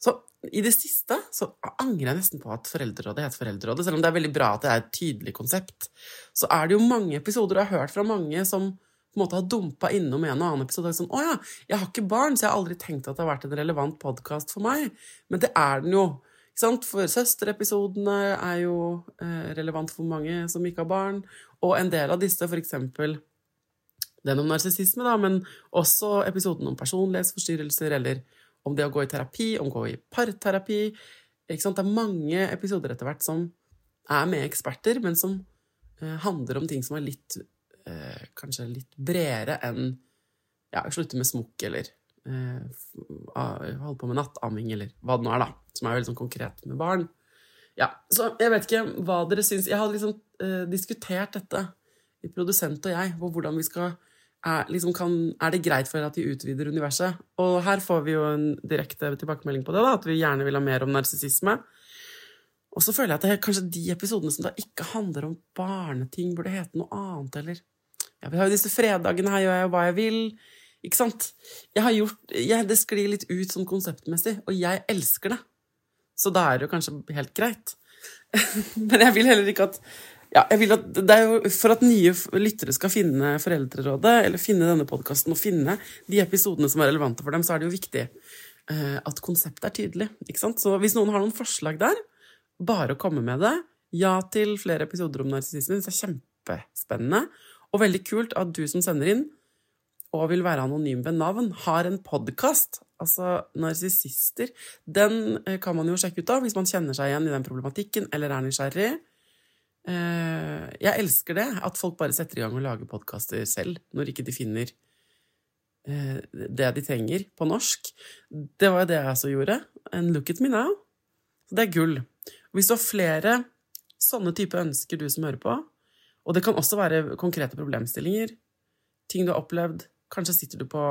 Så 0.00 0.16
i 0.48 0.62
det 0.64 0.72
siste 0.72 1.18
så 1.34 1.50
angrer 1.82 2.10
jeg 2.10 2.18
nesten 2.22 2.40
på 2.40 2.52
at 2.54 2.68
Foreldrerådet 2.70 3.26
heter 3.26 3.42
Foreldrerådet. 3.42 3.84
Selv 3.84 3.98
om 3.98 4.04
det 4.04 4.08
er 4.08 4.16
veldig 4.16 4.32
bra 4.32 4.54
at 4.54 4.64
det 4.64 4.70
er 4.70 4.80
et 4.80 4.94
tydelig 4.96 5.34
konsept, 5.36 5.90
så 6.32 6.48
er 6.56 6.68
det 6.68 6.78
jo 6.78 6.86
mange 6.86 7.18
episoder 7.18 7.58
og 7.58 7.62
jeg 7.62 7.72
har 7.72 7.84
hørt 7.84 7.94
fra 7.94 8.06
mange 8.06 8.44
som 8.48 8.72
på 9.10 9.18
en 9.18 9.24
måte 9.24 9.36
har 9.36 9.46
dumpa 9.50 9.90
innom 9.90 10.24
en 10.24 10.38
og 10.38 10.46
annen 10.46 10.64
episode 10.64 10.92
og 10.92 10.94
sånn 10.96 11.10
'Å 11.10 11.22
ja, 11.24 11.36
jeg 11.68 11.78
har 11.78 11.88
ikke 11.88 12.08
barn, 12.08 12.36
så 12.36 12.46
jeg 12.46 12.50
har 12.50 12.58
aldri 12.60 12.76
tenkt 12.78 13.08
at 13.08 13.16
det 13.16 13.24
har 13.24 13.32
vært 13.34 13.44
en 13.44 13.58
relevant 13.58 13.98
podkast 13.98 14.54
for 14.54 14.62
meg.' 14.62 14.92
Men 15.28 15.40
det 15.40 15.50
er 15.56 15.80
den 15.80 15.92
jo. 15.92 16.04
ikke 16.50 16.62
sant? 16.62 16.84
For 16.84 17.02
søsterepisodene 17.06 18.38
er 18.38 18.60
jo 18.62 19.04
eh, 19.20 19.50
relevant 19.58 19.90
for 19.90 20.04
mange 20.04 20.48
som 20.48 20.64
ikke 20.64 20.84
har 20.84 20.92
barn. 20.92 21.24
Og 21.62 21.76
en 21.76 21.90
del 21.90 22.10
av 22.10 22.20
disse, 22.20 22.46
for 22.46 22.56
eksempel 22.56 23.20
den 24.24 24.38
om 24.38 24.46
narsissisme, 24.46 25.16
men 25.18 25.40
også 25.72 26.26
episoden 26.26 26.68
om 26.68 26.76
personlighetsforstyrrelser 26.76 27.96
eller 27.96 28.22
om 28.68 28.76
det 28.76 28.86
å 28.86 28.92
gå 28.92 29.04
i 29.04 29.10
terapi, 29.10 29.50
om 29.60 29.70
å 29.70 29.74
gå 29.78 29.86
i 29.90 29.96
parterapi. 30.12 30.82
Det 31.48 31.56
er 31.58 31.88
mange 31.88 32.44
episoder 32.50 32.94
etter 32.94 33.08
hvert 33.08 33.24
som 33.24 33.46
er 34.10 34.28
med 34.30 34.44
eksperter, 34.46 35.00
men 35.02 35.16
som 35.18 35.38
eh, 36.00 36.18
handler 36.24 36.60
om 36.60 36.68
ting 36.70 36.84
som 36.86 36.98
er 36.98 37.06
litt 37.06 37.38
eh, 37.86 38.26
kanskje 38.38 38.68
litt 38.70 38.96
bredere 38.96 39.58
enn 39.66 39.94
ja, 40.70 40.84
slutte 40.92 41.18
med 41.18 41.26
smokk 41.26 41.64
eller 41.66 41.88
eh, 42.28 42.84
holde 43.34 43.96
på 43.98 44.10
med 44.10 44.20
nattamming 44.20 44.70
eller 44.76 44.92
hva 45.02 45.18
det 45.18 45.26
nå 45.26 45.34
er, 45.34 45.46
da. 45.46 45.50
Som 45.74 45.88
er 45.88 45.98
veldig 45.98 46.10
sånn 46.10 46.20
konkret 46.20 46.62
med 46.66 46.78
barn. 46.80 47.08
Ja, 47.78 47.88
så 48.12 48.34
jeg 48.40 48.52
vet 48.52 48.66
ikke 48.66 48.84
hva 49.06 49.22
dere 49.30 49.44
syns. 49.46 49.70
Jeg 49.70 49.80
har 49.80 49.90
liksom 49.90 50.14
eh, 50.42 50.64
diskutert 50.70 51.38
dette 51.38 51.68
Produsent 52.36 52.84
og 52.84 52.92
jeg, 52.92 53.14
på 53.16 53.28
hvordan 53.32 53.56
vi 53.56 53.62
skal 53.64 53.94
er, 54.46 54.70
liksom 54.72 54.94
kan, 54.96 55.14
er, 55.36 55.52
det 55.52 55.62
greit 55.64 55.88
for 55.90 55.98
dere 55.98 56.10
at 56.10 56.16
de 56.16 56.28
utvider 56.32 56.70
universet? 56.72 57.18
Og 57.42 57.58
her 57.66 57.82
får 57.84 58.04
vi 58.06 58.14
jo 58.14 58.24
en 58.28 58.46
direkte 58.64 59.12
tilbakemelding 59.20 59.64
på 59.66 59.74
det, 59.74 59.82
da, 59.84 59.96
at 59.98 60.06
vi 60.08 60.20
gjerne 60.20 60.46
vil 60.46 60.56
ha 60.56 60.62
mer 60.64 60.86
om 60.86 60.94
narsissisme. 60.94 61.58
Og 62.70 62.84
så 62.84 62.94
føler 62.94 63.14
jeg 63.14 63.18
at 63.18 63.26
det 63.26 63.32
er 63.34 63.42
kanskje 63.42 63.66
de 63.74 63.82
episodene 63.92 64.32
som 64.32 64.46
da 64.46 64.54
ikke 64.60 64.86
handler 64.92 65.26
om 65.26 65.36
barneting, 65.58 66.32
burde 66.38 66.54
hete 66.54 66.80
noe 66.80 66.88
annet, 66.94 67.42
eller 67.42 67.62
Ja, 68.20 68.28
vi 68.28 68.36
har 68.36 68.48
jo 68.48 68.52
disse 68.52 68.68
fredagene, 68.68 69.32
her 69.32 69.44
gjør 69.46 69.54
jeg 69.56 69.64
jo 69.64 69.72
hva 69.72 69.82
jeg 69.86 69.96
vil. 69.96 70.18
Ikke 70.84 70.98
sant? 70.98 71.30
Jeg 71.76 71.84
har 71.84 71.94
gjort 71.96 72.34
jeg, 72.36 72.66
Det 72.68 72.76
sklir 72.76 73.08
litt 73.12 73.26
ut 73.30 73.52
sånn 73.52 73.68
konseptmessig, 73.68 74.38
og 74.44 74.56
jeg 74.56 74.84
elsker 74.92 75.34
det. 75.34 75.40
Så 76.20 76.32
da 76.32 76.46
er 76.50 76.60
det 76.60 76.68
jo 76.68 76.72
kanskje 76.74 76.96
helt 77.16 77.32
greit. 77.36 77.74
Men 78.88 79.06
jeg 79.06 79.16
vil 79.16 79.28
heller 79.28 79.48
ikke 79.52 79.70
at 79.70 79.80
ja, 80.30 80.44
jeg 80.52 80.60
vil 80.60 80.74
at, 80.76 80.84
det 80.94 81.14
er 81.14 81.24
jo 81.26 81.50
For 81.50 81.74
at 81.74 81.82
nye 81.82 82.12
lyttere 82.38 82.74
skal 82.76 82.92
finne 82.92 83.32
Foreldrerådet, 83.42 84.14
eller 84.28 84.42
finne 84.42 84.68
denne 84.68 84.86
podkasten 84.88 85.34
og 85.34 85.40
finne 85.40 85.76
de 86.10 86.20
episodene 86.22 86.70
som 86.70 86.84
er 86.84 86.92
relevante 86.92 87.26
for 87.26 87.34
dem, 87.34 87.42
så 87.46 87.56
er 87.56 87.62
det 87.62 87.70
jo 87.70 87.74
viktig 87.74 88.04
uh, 88.06 88.98
at 89.02 89.24
konseptet 89.24 89.66
er 89.66 89.74
tydelig. 89.74 90.08
Ikke 90.28 90.42
sant? 90.42 90.62
Så 90.62 90.76
hvis 90.82 90.94
noen 90.98 91.10
har 91.10 91.22
noen 91.22 91.34
forslag 91.34 91.80
der, 91.82 91.98
bare 92.62 92.94
å 92.94 93.00
komme 93.00 93.24
med 93.26 93.42
det. 93.42 93.56
Ja 93.96 94.20
til 94.30 94.54
flere 94.62 94.86
episoder 94.86 95.24
om 95.24 95.32
narsissisme. 95.32 95.80
Det 95.80 95.90
er 95.90 95.98
kjempespennende. 95.98 97.24
Og 97.74 97.82
veldig 97.82 98.02
kult 98.06 98.38
at 98.38 98.54
du 98.54 98.62
som 98.70 98.82
sender 98.84 99.10
inn, 99.10 99.26
og 100.14 100.30
vil 100.32 100.42
være 100.42 100.64
anonym 100.66 101.04
ved 101.06 101.18
navn, 101.18 101.52
har 101.66 101.86
en 101.86 101.98
podkast. 102.02 102.82
Altså 103.00 103.38
Narsissister. 103.56 104.50
Den 104.84 105.38
eh, 105.46 105.56
kan 105.62 105.76
man 105.78 105.88
jo 105.88 105.96
sjekke 105.96 106.20
ut 106.20 106.32
av 106.34 106.42
hvis 106.44 106.56
man 106.58 106.66
kjenner 106.68 106.96
seg 106.96 107.12
igjen 107.12 107.28
i 107.30 107.32
den 107.32 107.46
problematikken 107.46 108.10
eller 108.12 108.34
er 108.34 108.44
nysgjerrig. 108.44 108.90
Eh, 109.88 110.66
jeg 110.82 111.00
elsker 111.00 111.38
det, 111.38 111.48
at 111.64 111.78
folk 111.80 111.96
bare 112.00 112.14
setter 112.16 112.40
i 112.40 112.44
gang 112.44 112.56
og 112.56 112.64
lager 112.64 112.88
podkaster 112.88 113.46
selv 113.48 113.80
når 113.96 114.12
ikke 114.12 114.26
de 114.26 114.34
finner 114.34 114.72
eh, 115.88 116.20
det 116.30 116.72
de 116.76 116.84
trenger 116.84 117.24
på 117.36 117.48
norsk. 117.48 117.92
Det 118.30 118.68
var 118.68 118.84
jo 118.84 118.90
det 118.90 118.98
jeg 118.98 119.14
også 119.14 119.32
gjorde. 119.32 119.60
And 119.92 120.12
look 120.14 120.30
at 120.30 120.42
me 120.44 120.52
now. 120.52 120.74
Det 121.50 121.66
er 121.66 121.72
gull. 121.74 121.96
Hvis 122.54 122.68
du 122.68 122.76
har 122.76 122.82
flere 122.82 123.38
sånne 124.00 124.32
type 124.36 124.58
ønsker, 124.58 125.00
du 125.00 125.08
som 125.12 125.26
hører 125.26 125.40
på, 125.40 125.56
og 126.20 126.36
det 126.36 126.44
kan 126.44 126.58
også 126.58 126.78
være 126.78 127.16
konkrete 127.20 127.56
problemstillinger, 127.58 128.34
ting 129.10 129.26
du 129.26 129.32
har 129.32 129.40
opplevd, 129.40 129.86
kanskje 130.12 130.36
sitter 130.36 130.60
du 130.60 130.68
på 130.70 130.82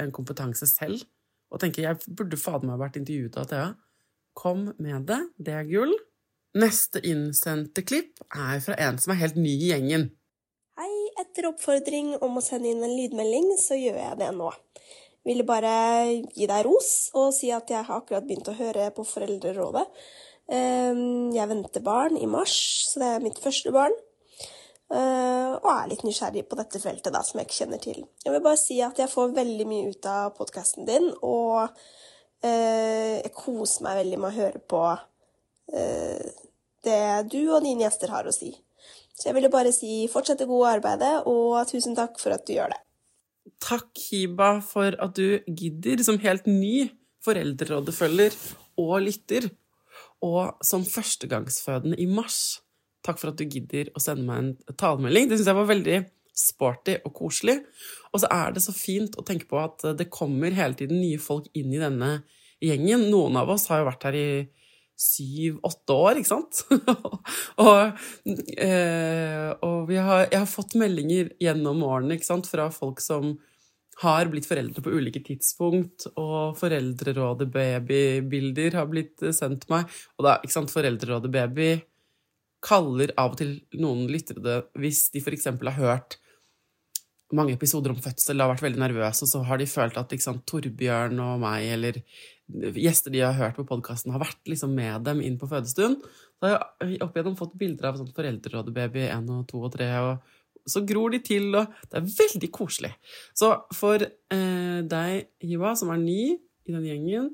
en 0.00 0.14
kompetanse 0.14 0.66
selv 0.70 1.04
og 1.48 1.60
tenker 1.60 1.82
'jeg 1.82 2.14
burde 2.16 2.36
fader 2.36 2.66
meg 2.68 2.78
vært 2.78 2.96
intervjuet 2.96 3.36
av 3.36 3.46
Thea', 3.48 3.76
kom 4.34 4.74
med 4.78 5.06
det. 5.06 5.20
Det 5.38 5.54
er 5.54 5.64
gull. 5.64 5.94
Neste 6.56 7.02
innsendte 7.04 7.84
klipp 7.84 8.22
er 8.32 8.62
fra 8.64 8.76
en 8.80 8.96
som 9.00 9.12
er 9.12 9.20
helt 9.20 9.36
ny 9.36 9.50
i 9.52 9.68
gjengen. 9.68 10.06
Hei, 10.80 10.94
etter 11.20 11.50
oppfordring 11.50 12.14
om 12.24 12.38
å 12.40 12.44
sende 12.44 12.70
inn 12.70 12.80
en 12.84 12.94
lydmelding, 12.96 13.50
så 13.60 13.76
gjør 13.76 13.98
jeg 14.00 14.20
det 14.22 14.30
nå. 14.36 14.48
Ville 15.28 15.44
bare 15.44 15.72
gi 16.32 16.46
deg 16.48 16.64
ros 16.64 17.10
og 17.18 17.34
si 17.36 17.50
at 17.52 17.68
jeg 17.68 17.84
har 17.84 18.00
akkurat 18.00 18.24
begynt 18.24 18.48
å 18.48 18.56
høre 18.56 18.88
på 18.96 19.04
Foreldrerådet. 19.04 19.84
Ehm, 20.48 21.28
jeg 21.36 21.50
venter 21.50 21.84
barn 21.84 22.16
i 22.16 22.28
mars, 22.30 22.54
så 22.88 23.02
det 23.02 23.10
er 23.12 23.26
mitt 23.26 23.40
første 23.42 23.72
barn. 23.74 23.92
Eh, 24.88 25.52
og 25.58 25.68
er 25.68 25.90
litt 25.90 26.06
nysgjerrig 26.06 26.46
på 26.48 26.56
dette 26.56 26.80
feltet, 26.80 27.12
da, 27.12 27.20
som 27.20 27.36
jeg 27.36 27.48
ikke 27.48 27.58
kjenner 27.58 27.82
til. 27.82 28.00
Jeg 28.24 28.32
vil 28.32 28.44
bare 28.46 28.60
si 28.60 28.78
at 28.80 28.96
jeg 28.96 29.12
får 29.12 29.36
veldig 29.36 29.66
mye 29.68 29.92
ut 29.92 30.08
av 30.08 30.32
podkasten 30.38 30.88
din, 30.88 31.10
og 31.20 31.68
eh, 32.40 33.20
jeg 33.20 33.34
koser 33.36 33.84
meg 33.84 34.00
veldig 34.00 34.22
med 34.22 34.30
å 34.30 34.38
høre 34.38 34.62
på 34.64 34.82
det 35.68 37.02
du 37.32 37.40
og 37.52 37.62
dine 37.64 37.84
gjester 37.84 38.12
har 38.14 38.28
å 38.28 38.34
si. 38.34 38.54
Så 39.18 39.28
jeg 39.28 39.36
ville 39.36 39.50
bare 39.52 39.72
si 39.74 40.06
fortsett 40.10 40.38
det 40.40 40.48
gode 40.48 40.76
arbeidet, 40.78 41.26
og 41.26 41.58
tusen 41.68 41.96
takk 41.98 42.20
for 42.22 42.36
at 42.36 42.46
du 42.46 42.54
gjør 42.54 42.70
det. 42.72 42.80
Takk, 43.64 43.88
Hiba, 44.10 44.58
for 44.62 44.94
at 45.02 45.16
du 45.18 45.40
gidder, 45.48 46.04
som 46.06 46.20
helt 46.22 46.46
ny 46.46 46.90
foreldrerådefølger 47.26 48.36
og 48.78 48.94
lytter, 49.02 49.48
og 50.24 50.62
som 50.64 50.86
førstegangsfødende 50.86 51.98
i 51.98 52.06
mars. 52.10 52.60
Takk 53.06 53.18
for 53.20 53.32
at 53.32 53.40
du 53.40 53.46
gidder 53.48 53.90
å 53.94 54.02
sende 54.02 54.26
meg 54.26 54.38
en 54.44 54.78
talemelding. 54.78 55.28
Det 55.28 55.38
syns 55.38 55.50
jeg 55.50 55.58
var 55.58 55.70
veldig 55.70 55.98
sporty 56.38 56.96
og 57.02 57.14
koselig. 57.16 57.56
Og 58.12 58.22
så 58.22 58.30
er 58.34 58.54
det 58.54 58.62
så 58.62 58.74
fint 58.74 59.18
å 59.18 59.24
tenke 59.26 59.48
på 59.50 59.58
at 59.60 59.86
det 59.98 60.10
kommer 60.14 60.54
hele 60.54 60.78
tiden 60.78 61.00
nye 61.02 61.18
folk 61.22 61.48
inn 61.58 61.72
i 61.74 61.82
denne 61.82 62.20
gjengen. 62.62 63.08
Noen 63.10 63.38
av 63.40 63.50
oss 63.54 63.68
har 63.70 63.82
jo 63.82 63.88
vært 63.90 64.08
her 64.08 64.18
i 64.18 64.28
syv-åtte 64.98 65.94
år, 65.94 66.18
ikke 66.18 66.30
sant? 66.32 66.64
og, 67.64 68.00
eh, 68.58 69.50
og 69.62 69.92
har, 69.94 70.24
jeg 70.26 70.40
har 70.40 70.50
fått 70.50 70.74
meldinger 70.80 71.30
gjennom 71.42 71.84
årene 71.86 72.18
ikke 72.18 72.26
sant, 72.26 72.50
fra 72.50 72.66
folk 72.74 73.02
som 73.04 73.36
har 74.02 74.30
blitt 74.30 74.46
foreldre 74.46 74.82
på 74.82 74.94
ulike 74.94 75.22
tidspunkt, 75.26 76.06
og 76.18 76.58
Foreldrerådet 76.58 77.48
babybilder 77.50 78.78
har 78.78 78.86
blitt 78.90 79.24
sendt 79.34 79.66
meg. 79.72 79.90
Og 80.18 80.26
da, 80.26 80.36
ikke 80.42 80.54
sant, 80.54 80.74
Foreldrerådet 80.74 81.32
baby 81.34 81.72
kaller 82.62 83.12
av 83.18 83.34
og 83.34 83.40
til 83.40 83.52
noen 83.78 84.06
lyttere 84.10 84.42
det 84.42 84.56
hvis 84.82 85.08
de 85.14 85.22
f.eks. 85.22 85.46
har 85.50 85.78
hørt 85.78 86.18
mange 87.34 87.54
episoder 87.54 87.92
om 87.92 88.00
fødsel, 88.00 88.38
og 88.38 88.46
har 88.46 88.54
vært 88.54 88.64
veldig 88.64 88.82
nervøse, 88.82 89.26
og 89.26 89.30
så 89.30 89.42
har 89.44 89.60
de 89.60 89.68
følt 89.68 89.98
at 90.00 90.14
sant, 90.22 90.46
Torbjørn 90.48 91.18
og 91.20 91.42
meg 91.42 91.66
eller 91.74 92.00
gjester 92.48 93.12
de 93.12 93.22
har 93.22 93.36
hørt 93.36 93.58
på 93.58 93.66
podkasten, 93.68 94.12
har 94.14 94.22
vært 94.22 94.48
liksom 94.48 94.72
med 94.76 95.04
dem 95.06 95.20
inn 95.24 95.36
på 95.40 95.48
fødestuen. 95.50 95.98
Så 96.38 96.48
har 96.48 96.58
jeg 96.84 97.00
opp 97.04 97.16
igjennom 97.16 97.36
fått 97.38 97.56
bilder 97.60 97.90
av 97.90 98.00
sånn 98.00 98.12
foreldrerådebaby 98.16 99.06
1 99.10 99.32
og 99.34 99.46
2 99.50 99.62
og 99.68 99.72
3, 99.76 99.88
og 100.06 100.68
så 100.68 100.82
gror 100.84 101.12
de 101.14 101.20
til, 101.24 101.48
og 101.56 101.72
det 101.88 102.00
er 102.00 102.08
veldig 102.08 102.50
koselig. 102.52 102.92
Så 103.36 103.50
for 103.76 104.04
eh, 104.04 104.78
deg, 104.84 105.28
Hiwa, 105.44 105.74
som 105.78 105.92
er 105.94 106.00
ny 106.02 106.22
i 106.68 106.74
den 106.74 106.84
gjengen 106.84 107.30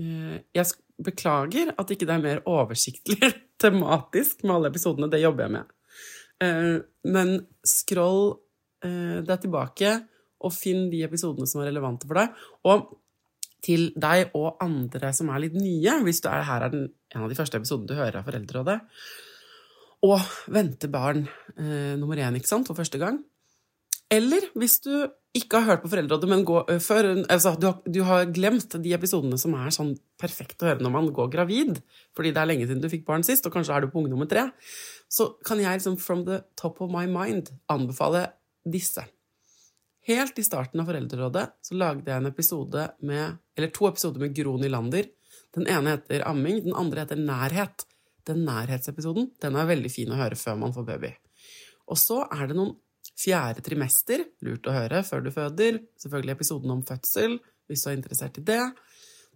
eh, 0.00 0.38
Jeg 0.56 0.72
beklager 1.04 1.74
at 1.76 1.90
ikke 1.92 2.08
det 2.08 2.14
er 2.14 2.24
mer 2.24 2.42
oversiktlig 2.48 3.32
tematisk 3.62 4.44
med 4.44 4.56
alle 4.56 4.72
episodene. 4.72 5.10
Det 5.12 5.20
jobber 5.20 5.46
jeg 5.46 5.56
med. 5.58 5.74
Eh, 6.44 6.76
men 7.12 7.34
scroll 7.66 8.38
eh, 8.84 9.18
deg 9.26 9.42
tilbake 9.44 9.96
og 10.46 10.52
finn 10.52 10.88
de 10.92 11.02
episodene 11.06 11.48
som 11.48 11.62
er 11.62 11.70
relevante 11.70 12.08
for 12.08 12.20
deg. 12.20 12.46
Og 12.68 12.88
til 13.66 13.88
deg 13.98 14.32
og 14.38 14.60
andre 14.64 15.12
som 15.16 15.30
er 15.32 15.42
litt 15.46 15.56
nye, 15.58 16.00
hvis 16.06 16.22
du 16.24 16.30
er 16.30 16.46
her 16.46 16.66
er 16.66 16.74
den, 16.74 16.90
en 17.14 17.26
av 17.26 17.32
de 17.32 17.38
første 17.38 17.58
episodene 17.58 17.90
du 17.90 17.98
hører 17.98 18.20
av 18.20 18.28
Foreldrerådet, 18.28 18.80
og 20.06 20.52
vente 20.52 20.90
barn 20.92 21.24
eh, 21.56 21.94
nummer 21.98 22.20
én 22.20 22.36
ikke 22.38 22.52
sant, 22.52 22.68
for 22.68 22.78
første 22.78 23.00
gang, 23.02 23.18
eller 24.12 24.44
hvis 24.54 24.78
du 24.84 24.92
ikke 25.36 25.58
har 25.60 25.72
hørt 25.72 25.82
på 25.82 25.90
Foreldrerådet, 25.92 26.28
men 26.30 26.44
går, 26.46 26.76
før, 26.80 27.08
altså, 27.32 27.56
du, 27.60 27.66
har, 27.68 27.80
du, 27.90 28.00
har, 28.06 28.28
glemt 28.32 28.76
de 28.82 28.92
episodene 28.96 29.38
som 29.40 29.56
er 29.58 29.74
sånn 29.74 29.96
perfekt 30.20 30.62
å 30.62 30.70
høre 30.70 30.84
når 30.84 30.94
man 30.94 31.10
går 31.16 31.32
gravid, 31.32 31.80
fordi 32.16 32.32
det 32.32 32.42
er 32.42 32.50
lenge 32.52 32.68
siden 32.68 32.84
du 32.84 32.88
fikk 32.92 33.04
barn 33.08 33.26
sist, 33.26 33.48
og 33.48 33.56
kanskje 33.56 33.74
er 33.74 33.84
du 33.84 33.90
på 33.92 34.00
unge 34.00 34.12
nummer 34.14 34.30
tre, 34.30 34.46
så 35.12 35.32
kan 35.46 35.60
jeg 35.60 35.80
liksom 35.80 35.98
from 36.00 36.24
the 36.28 36.40
top 36.58 36.80
of 36.84 36.92
my 36.94 37.04
mind 37.10 37.50
anbefale 37.72 38.28
disse. 38.66 39.04
Helt 40.06 40.38
i 40.38 40.42
starten 40.46 40.80
av 40.80 40.86
Foreldrerådet 40.86 41.44
så 41.66 41.74
lagde 41.74 42.06
jeg 42.06 42.22
en 42.22 42.28
episode 42.28 42.82
med, 43.08 43.38
eller 43.58 43.70
to 43.74 43.88
episoder 43.88 44.22
med 44.22 44.36
Gro 44.38 44.52
Nylander. 44.60 45.08
Den 45.56 45.66
ene 45.66 45.96
heter 45.96 46.22
Amming, 46.30 46.60
den 46.62 46.76
andre 46.78 47.02
heter 47.02 47.18
Nærhet. 47.18 47.82
Den 48.26 48.44
nærhetsepisoden 48.46 49.32
den 49.42 49.58
er 49.58 49.66
veldig 49.66 49.90
fin 49.90 50.12
å 50.14 50.18
høre 50.20 50.38
før 50.38 50.60
man 50.60 50.74
får 50.76 50.86
baby. 50.86 51.10
Og 51.90 51.98
så 51.98 52.20
er 52.26 52.50
det 52.50 52.58
noen 52.58 52.76
Fjerde 53.16 53.62
trimester, 53.64 54.24
lurt 54.44 54.66
å 54.68 54.74
høre 54.74 55.00
før 55.06 55.22
du 55.24 55.30
føder. 55.32 55.78
Selvfølgelig 56.02 56.34
episoden 56.34 56.72
om 56.74 56.82
fødsel, 56.84 57.38
hvis 57.66 57.84
du 57.84 57.88
er 57.88 57.96
interessert 57.96 58.40
i 58.42 58.44
det. 58.44 58.60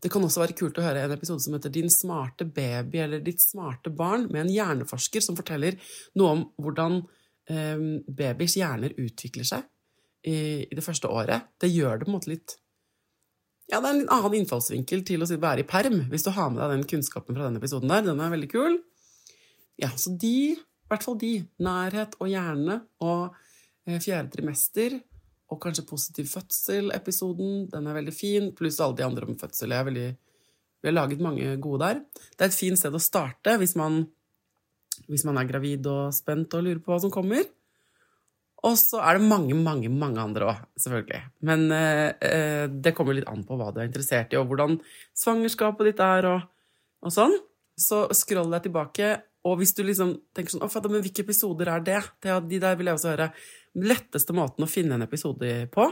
Det 0.03 0.11
kan 0.12 0.27
også 0.27 0.43
være 0.43 0.57
kult 0.59 0.79
å 0.79 0.85
høre 0.85 1.07
en 1.07 1.15
episode 1.15 1.41
som 1.41 1.55
heter 1.57 1.73
Din 1.73 1.89
smarte 1.91 2.45
baby 2.45 3.00
eller 3.00 3.23
Ditt 3.25 3.41
smarte 3.41 3.91
barn, 3.95 4.29
med 4.29 4.45
en 4.45 4.53
hjerneforsker 4.53 5.25
som 5.25 5.39
forteller 5.39 5.79
noe 6.21 6.35
om 6.35 6.45
hvordan 6.61 7.00
eh, 7.49 7.87
babyers 8.07 8.59
hjerner 8.61 8.95
utvikler 9.00 9.49
seg 9.49 9.65
i, 10.27 10.67
i, 10.67 10.75
det 10.77 10.85
første 10.85 11.09
året. 11.09 11.49
Det 11.61 11.71
gjør 11.73 12.00
det 12.00 12.07
på 12.09 12.12
en 12.12 12.17
måte 12.19 12.33
litt 12.33 12.57
Ja, 13.71 13.79
det 13.79 13.87
er 13.87 13.95
en 13.95 14.09
annen 14.11 14.41
innfallsvinkel 14.41 15.05
til 15.07 15.23
å 15.23 15.29
være 15.31 15.65
i 15.65 15.69
perm, 15.69 16.03
hvis 16.11 16.27
du 16.27 16.33
har 16.35 16.50
med 16.50 16.62
deg 16.62 16.75
den 16.75 16.89
kunnskapen 16.91 17.37
fra 17.37 17.47
den 17.47 17.61
episoden 17.61 17.93
der. 17.93 18.03
Den 18.09 18.21
er 18.21 18.33
veldig 18.33 18.50
kul. 18.50 18.81
Ja, 19.81 19.93
så 19.97 20.12
de, 20.12 20.35
i 20.59 20.91
hvert 20.91 21.07
fall 21.07 21.17
de, 21.21 21.37
nærhet 21.62 22.19
og 22.21 22.29
hjerne 22.33 22.83
og 23.00 23.39
Eh, 23.89 24.00
fjerde 24.03 24.35
trimester 24.35 24.99
og 25.50 25.59
kanskje 25.62 25.87
Positiv 25.89 26.29
fødsel-episoden. 26.31 27.69
Den 27.73 27.87
er 27.89 27.97
veldig 27.97 28.15
fin, 28.15 28.50
pluss 28.57 28.81
alle 28.81 28.99
de 28.99 29.07
andre 29.07 29.27
om 29.27 29.39
fødsel. 29.39 29.75
Veldig, 29.89 30.09
vi 30.81 30.89
har 30.89 30.95
laget 30.95 31.21
mange 31.25 31.57
gode 31.62 31.87
der. 31.87 32.03
Det 32.37 32.45
er 32.45 32.53
et 32.53 32.59
fint 32.59 32.79
sted 32.79 32.95
å 32.95 33.03
starte 33.03 33.57
hvis 33.59 33.75
man, 33.77 34.05
hvis 35.09 35.25
man 35.27 35.41
er 35.41 35.49
gravid 35.49 35.89
og 35.91 36.15
spent 36.15 36.55
og 36.55 36.67
lurer 36.67 36.83
på 36.85 36.93
hva 36.93 37.00
som 37.03 37.15
kommer. 37.15 37.49
Og 38.67 38.76
så 38.76 39.00
er 39.00 39.17
det 39.17 39.29
mange, 39.29 39.57
mange 39.57 39.88
mange 39.93 40.21
andre 40.21 40.50
òg, 40.50 40.64
selvfølgelig. 40.81 41.21
Men 41.49 41.67
eh, 41.73 42.09
eh, 42.26 42.64
det 42.69 42.93
kommer 42.97 43.17
litt 43.17 43.29
an 43.31 43.47
på 43.49 43.57
hva 43.57 43.71
du 43.73 43.81
er 43.81 43.88
interessert 43.88 44.35
i, 44.35 44.38
og 44.40 44.50
hvordan 44.50 44.76
svangerskapet 45.17 45.90
ditt 45.90 46.02
er, 46.05 46.29
og, 46.29 46.45
og 47.07 47.14
sånn. 47.14 47.37
Så 47.81 48.05
scroll 48.17 48.52
deg 48.52 48.67
tilbake, 48.67 49.14
og 49.49 49.57
hvis 49.61 49.73
du 49.73 49.81
liksom 49.87 50.12
tenker 50.37 50.52
sånn 50.52 50.67
Å, 50.67 50.69
fader, 50.69 50.93
men 50.93 51.00
hvilke 51.00 51.25
episoder 51.25 51.71
er 51.73 51.85
det? 51.87 52.02
det? 52.21 52.37
De 52.50 52.59
der 52.61 52.76
vil 52.76 52.90
jeg 52.90 52.99
også 52.99 53.14
høre. 53.14 53.31
Den 53.73 53.88
letteste 53.88 54.37
måten 54.37 54.67
å 54.67 54.69
finne 54.69 54.99
en 54.99 55.07
episode 55.07 55.55
på, 55.73 55.87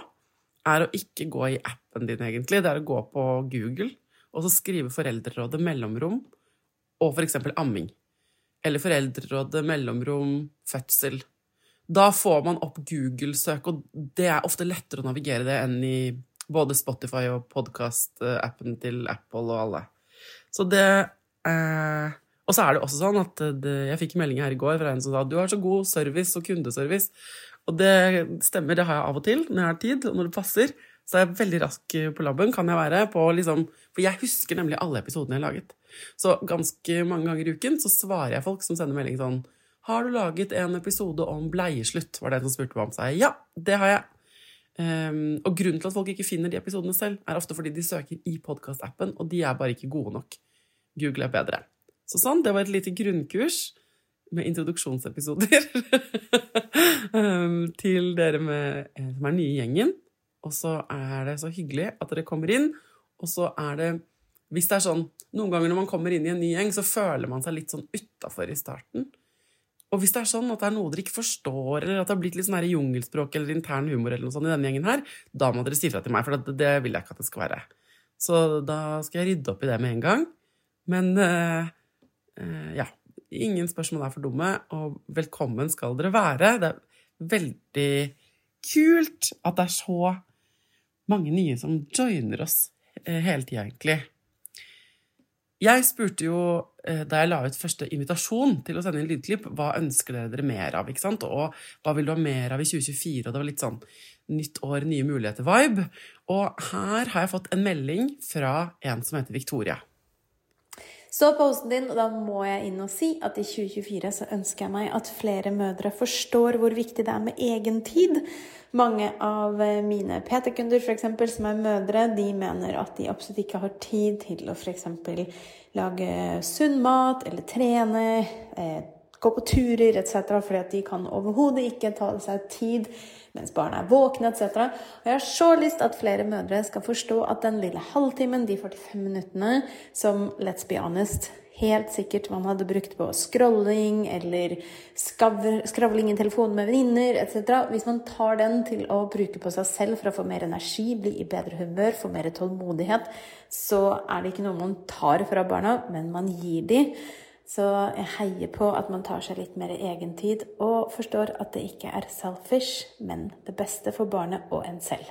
er 0.69 0.85
å 0.85 0.91
ikke 0.93 1.31
gå 1.33 1.47
i 1.55 1.63
appen 1.63 2.05
din, 2.05 2.21
egentlig. 2.21 2.61
Det 2.61 2.69
er 2.69 2.83
å 2.83 2.89
gå 2.91 3.01
på 3.15 3.25
Google 3.49 3.95
og 4.37 4.45
så 4.45 4.53
skrive 4.53 4.93
Foreldrerådet 4.93 5.61
mellomrom 5.65 6.21
og 7.01 7.15
for 7.15 7.25
eksempel 7.25 7.55
amming. 7.61 7.89
Eller 8.67 8.83
Foreldrerådet 8.83 9.63
mellomrom 9.67 10.41
fødsel. 10.69 11.21
Da 11.89 12.11
får 12.13 12.43
man 12.45 12.59
opp 12.65 12.77
Google-søk, 12.85 13.69
og 13.71 13.85
det 13.93 14.29
er 14.29 14.45
ofte 14.45 14.67
lettere 14.69 15.01
å 15.01 15.09
navigere 15.09 15.47
det 15.47 15.57
enn 15.63 15.79
i 15.85 15.99
både 16.53 16.77
Spotify 16.77 17.27
og 17.33 17.47
podkast-appen 17.53 18.77
til 18.83 19.07
Apple 19.09 19.47
og 19.47 19.61
alle. 19.63 19.83
Så 20.53 20.67
det 20.69 20.85
eh, 21.49 22.17
Og 22.49 22.57
så 22.57 22.65
er 22.65 22.77
det 22.77 22.83
også 22.85 23.01
sånn 23.01 23.21
at 23.21 23.41
det, 23.61 23.75
jeg 23.91 24.01
fikk 24.01 24.15
melding 24.21 24.41
her 24.41 24.53
i 24.53 24.61
går 24.61 24.79
fra 24.81 24.93
en 24.93 25.03
som 25.05 25.13
sa 25.13 25.25
du 25.25 25.37
har 25.37 25.51
så 25.53 25.59
god 25.61 25.89
service 25.89 26.37
og 26.37 26.47
kundeservice. 26.49 27.13
Og 27.69 27.77
det 27.77 28.25
stemmer, 28.45 28.77
det 28.77 28.87
har 28.89 29.01
jeg 29.01 29.09
av 29.09 29.19
og 29.21 29.25
til 29.27 29.43
når 29.49 29.61
jeg 29.61 29.69
har 29.69 29.83
tid, 29.83 30.07
og 30.09 30.17
når 30.17 30.31
det 30.31 30.37
passer. 30.37 30.73
Så 31.09 31.17
er 31.17 31.25
jeg 31.25 31.37
veldig 31.41 31.61
rask 31.65 31.99
på 32.17 32.25
labben, 32.25 32.53
kan 32.53 32.69
jeg 32.69 32.77
være, 32.77 33.05
på 33.13 33.21
liksom 33.37 33.65
For 33.97 34.05
jeg 34.05 34.21
husker 34.21 34.61
nemlig 34.61 34.77
alle 34.81 35.01
episodene 35.01 35.37
jeg 35.37 35.45
har 35.45 35.47
laget. 35.47 35.77
Så 36.21 36.37
ganske 36.49 37.05
mange 37.09 37.29
ganger 37.29 37.49
i 37.49 37.55
uken 37.57 37.81
så 37.81 37.93
svarer 37.93 38.37
jeg 38.37 38.45
folk 38.45 38.65
som 38.65 38.77
sender 38.77 38.97
melding 38.97 39.17
sånn 39.21 39.39
har 39.89 40.05
du 40.05 40.13
laget 40.15 40.53
en 40.53 40.77
episode 40.79 41.25
om 41.25 41.49
bleieslutt? 41.53 42.21
var 42.23 42.33
det 42.33 42.41
en 42.41 42.47
som 42.47 42.55
spurte 42.55 42.79
meg 42.79 42.87
om. 42.89 42.95
seg. 42.95 43.19
ja, 43.19 43.33
det 43.57 43.81
har 43.81 43.93
jeg. 43.95 44.05
Um, 44.79 45.41
og 45.43 45.57
grunnen 45.59 45.81
til 45.83 45.91
at 45.91 45.97
folk 45.97 46.09
ikke 46.13 46.27
finner 46.27 46.53
de 46.53 46.61
episodene 46.61 46.95
selv, 46.95 47.19
er 47.27 47.39
ofte 47.41 47.57
fordi 47.57 47.73
de 47.75 47.83
søker 47.83 48.21
i 48.31 48.37
podkastappen, 48.39 49.17
og 49.19 49.31
de 49.33 49.43
er 49.43 49.57
bare 49.59 49.75
ikke 49.75 49.91
gode 49.91 50.15
nok. 50.15 50.39
Google 50.99 51.27
er 51.27 51.35
bedre. 51.35 51.63
Så 52.09 52.21
sånn, 52.23 52.45
det 52.45 52.55
var 52.55 52.65
et 52.65 52.73
lite 52.73 52.95
grunnkurs 52.97 53.73
med 54.33 54.47
introduksjonsepisoder 54.51 55.67
um, 57.17 57.67
til 57.83 58.13
dere 58.19 58.41
med, 58.43 58.91
eh, 58.95 59.11
som 59.17 59.29
er 59.29 59.35
nye 59.35 59.55
i 59.55 59.59
gjengen. 59.59 59.95
Og 60.47 60.55
så 60.55 60.77
er 60.93 61.27
det 61.27 61.39
så 61.43 61.51
hyggelig 61.53 61.91
at 61.97 62.13
dere 62.13 62.27
kommer 62.29 62.53
inn, 62.55 62.71
og 63.19 63.31
så 63.31 63.51
er 63.59 63.81
det 63.81 63.91
Hvis 64.55 64.69
det 64.71 64.77
er 64.77 64.85
sånn 64.85 65.01
Noen 65.35 65.51
ganger 65.51 65.69
når 65.69 65.77
man 65.81 65.89
kommer 65.91 66.15
inn 66.15 66.25
i 66.25 66.31
en 66.33 66.39
ny 66.41 66.55
gjeng, 66.55 66.71
så 66.73 66.85
føler 66.87 67.29
man 67.29 67.43
seg 67.45 67.57
litt 67.57 67.73
sånn 67.75 67.85
utafor 67.93 68.49
i 68.49 68.57
starten. 68.57 69.09
Og 69.89 70.03
hvis 70.03 70.13
det 70.13 70.21
er 70.21 70.29
sånn 70.29 70.51
at 70.53 70.61
det 70.61 70.69
er 70.69 70.75
noe 70.77 70.93
dere 70.93 71.01
ikke 71.05 71.17
forstår, 71.17 71.85
eller 71.85 72.03
at 72.03 72.09
det 72.09 72.13
har 72.13 72.21
blitt 72.21 72.37
litt 72.37 72.47
sånn 72.49 72.67
jungelspråk 72.69 73.39
eller 73.39 73.55
intern 73.55 73.89
humor 73.89 74.13
eller 74.13 74.27
noe 74.27 74.35
sånt 74.35 74.49
i 74.49 74.53
denne 74.53 74.69
gjengen 74.69 74.89
her, 74.89 75.05
da 75.33 75.49
må 75.55 75.65
dere 75.65 75.79
si 75.79 75.89
fra 75.93 76.03
til 76.05 76.13
meg, 76.13 76.27
for 76.27 76.37
det, 76.37 76.57
det, 76.61 76.75
vil 76.85 76.97
jeg 76.97 77.07
ikke 77.07 77.17
at 77.17 77.23
det 77.23 77.29
skal 77.29 77.45
være. 77.47 77.61
Så 78.21 78.43
da 78.69 78.81
skal 79.07 79.23
jeg 79.23 79.31
rydde 79.31 79.55
opp 79.55 79.65
i 79.65 79.71
det 79.71 79.79
med 79.81 79.95
en 79.95 80.05
gang. 80.05 80.27
Men 80.93 81.13
uh, 81.17 81.69
uh, 82.43 82.71
ja. 82.77 82.89
Ingen 83.29 83.67
spørsmål 83.69 84.07
er 84.07 84.13
for 84.15 84.25
dumme, 84.25 84.55
og 84.73 85.03
velkommen 85.13 85.69
skal 85.69 85.93
dere 85.99 86.09
være. 86.15 86.55
Det 86.63 86.69
er 86.71 87.27
veldig 87.29 87.91
kult 88.65 89.29
at 89.45 89.59
det 89.59 89.67
er 89.67 89.75
så 89.75 90.13
mange 91.13 91.35
nye 91.35 91.59
som 91.61 91.75
joiner 91.93 92.47
oss 92.47 92.71
uh, 93.03 93.21
hele 93.25 93.45
tida, 93.45 93.67
egentlig. 93.67 93.99
Jeg 95.59 95.83
spurte 95.83 96.29
jo 96.29 96.41
eh, 96.87 97.03
da 97.09 97.23
jeg 97.23 97.31
la 97.33 97.41
ut 97.43 97.57
første 97.59 97.89
invitasjon 97.91 98.61
til 98.67 98.79
å 98.79 98.83
sende 98.85 99.01
inn 99.03 99.09
lydklipp, 99.11 99.49
hva 99.59 99.73
ønsker 99.81 100.15
dere 100.15 100.31
dere 100.31 100.47
mer 100.47 100.77
av, 100.79 100.91
ikke 100.91 101.03
sant? 101.03 101.27
og 101.27 101.57
hva 101.83 101.95
vil 101.97 102.07
du 102.07 102.15
ha 102.15 102.21
mer 102.21 102.55
av 102.55 102.63
i 102.63 102.69
2024? 102.69 103.27
Og 103.27 103.33
det 103.33 103.41
var 103.41 103.49
litt 103.49 103.65
sånn 103.65 103.81
nytt 104.39 104.61
år, 104.63 104.87
nye 104.87 105.07
muligheter-vibe. 105.09 105.89
Og 106.31 106.65
her 106.71 107.11
har 107.15 107.25
jeg 107.25 107.33
fått 107.33 107.51
en 107.55 107.65
melding 107.65 108.13
fra 108.23 108.55
en 108.87 109.03
som 109.03 109.19
heter 109.19 109.35
Victoria. 109.35 109.81
Så 111.11 111.31
posten 111.39 111.73
din, 111.73 111.87
og 111.89 111.97
da 111.97 112.07
må 112.13 112.43
jeg 112.45 112.69
inn 112.69 112.83
og 112.85 112.91
si 112.93 113.15
at 113.25 113.39
i 113.41 113.45
2024 113.47 114.11
så 114.13 114.27
ønsker 114.35 114.67
jeg 114.67 114.75
meg 114.75 114.91
at 114.93 115.09
flere 115.09 115.53
mødre 115.55 115.93
forstår 115.95 116.59
hvor 116.61 116.77
viktig 116.77 117.07
det 117.07 117.15
er 117.15 117.23
med 117.25 117.41
egen 117.41 117.81
tid. 117.87 118.21
Mange 118.77 119.09
av 119.25 119.57
eh, 119.65 119.81
mine 119.85 120.21
PT-kunder 120.27 120.83
f.eks. 120.85 121.07
som 121.33 121.49
er 121.49 121.63
mødre, 121.63 122.05
de 122.13 122.27
mener 122.37 122.77
at 122.77 122.93
de 122.99 123.09
absolutt 123.09 123.41
ikke 123.41 123.63
har 123.63 123.73
tid 123.81 124.21
til 124.27 124.53
å 124.53 124.57
f.eks. 124.57 124.85
lage 125.79 126.13
sunn 126.45 126.77
mat 126.85 127.25
eller 127.31 127.49
trene, 127.49 128.05
eh, 128.61 128.83
gå 129.21 129.33
på 129.35 129.45
turer 129.53 129.99
etc. 129.99 130.39
fordi 130.39 130.61
at 130.61 130.75
de 130.75 130.83
kan 130.87 131.07
overhodet 131.07 131.67
ikke 131.73 131.95
ta 131.99 132.13
seg 132.23 132.47
tid 132.53 132.91
mens 133.37 133.53
barna 133.55 133.83
er 133.83 133.91
våkne 133.91 134.31
etc. 134.33 134.71
Og 135.03 135.11
jeg 135.11 135.15
har 135.15 135.27
så 135.27 135.51
lyst 135.59 135.83
at 135.85 135.99
flere 135.99 136.27
mødre 136.27 136.63
skal 136.67 136.85
forstå 136.85 137.21
at 137.29 137.43
den 137.45 137.61
lille 137.63 137.83
halvtimen, 137.93 138.47
de 138.49 138.57
45 138.57 139.03
minuttene, 139.03 139.61
som 139.93 140.31
let's 140.41 140.67
be 140.69 140.81
honest 140.81 141.31
helt 141.59 141.91
sikkert 141.91 142.29
man 142.31 142.47
hadde 142.47 142.67
brukt 142.69 142.95
på 142.99 143.09
scrolling 143.17 144.05
eller 144.15 144.57
skravling 144.99 146.13
i 146.13 146.17
telefonen 146.19 146.55
med 146.59 146.71
venninner 146.71 147.19
etc. 147.23 147.71
Hvis 147.73 147.87
man 147.89 148.03
tar 148.07 148.39
den 148.39 148.61
til 148.69 148.85
å 148.93 149.01
bruke 149.11 149.43
på 149.43 149.53
seg 149.55 149.67
selv 149.67 150.01
for 150.01 150.11
å 150.11 150.17
få 150.21 150.27
mer 150.29 150.47
energi, 150.47 150.93
bli 150.99 151.17
i 151.19 151.27
bedre 151.29 151.59
humør, 151.63 151.97
få 151.99 152.13
mer 152.15 152.31
tålmodighet, 152.35 153.09
så 153.51 153.83
er 154.05 154.23
det 154.23 154.35
ikke 154.35 154.47
noe 154.47 154.59
man 154.61 154.77
tar 154.91 155.27
fra 155.29 155.45
barna, 155.49 155.81
men 155.91 156.13
man 156.15 156.31
gir 156.31 156.69
dem. 156.69 156.95
Så 157.49 157.65
jeg 157.97 158.09
heier 158.19 158.51
på 158.53 158.67
at 158.77 158.91
man 158.93 159.03
tar 159.07 159.23
seg 159.25 159.39
litt 159.41 159.55
mer 159.57 159.71
egentid 159.73 160.45
og 160.61 160.91
forstår 160.93 161.33
at 161.41 161.55
det 161.55 161.65
ikke 161.71 161.89
er 161.97 162.05
selfish, 162.13 162.85
men 163.01 163.31
det 163.47 163.57
beste 163.57 163.95
for 163.97 164.11
barnet 164.11 164.53
og 164.53 164.67
en 164.69 164.83
selv. 164.85 165.09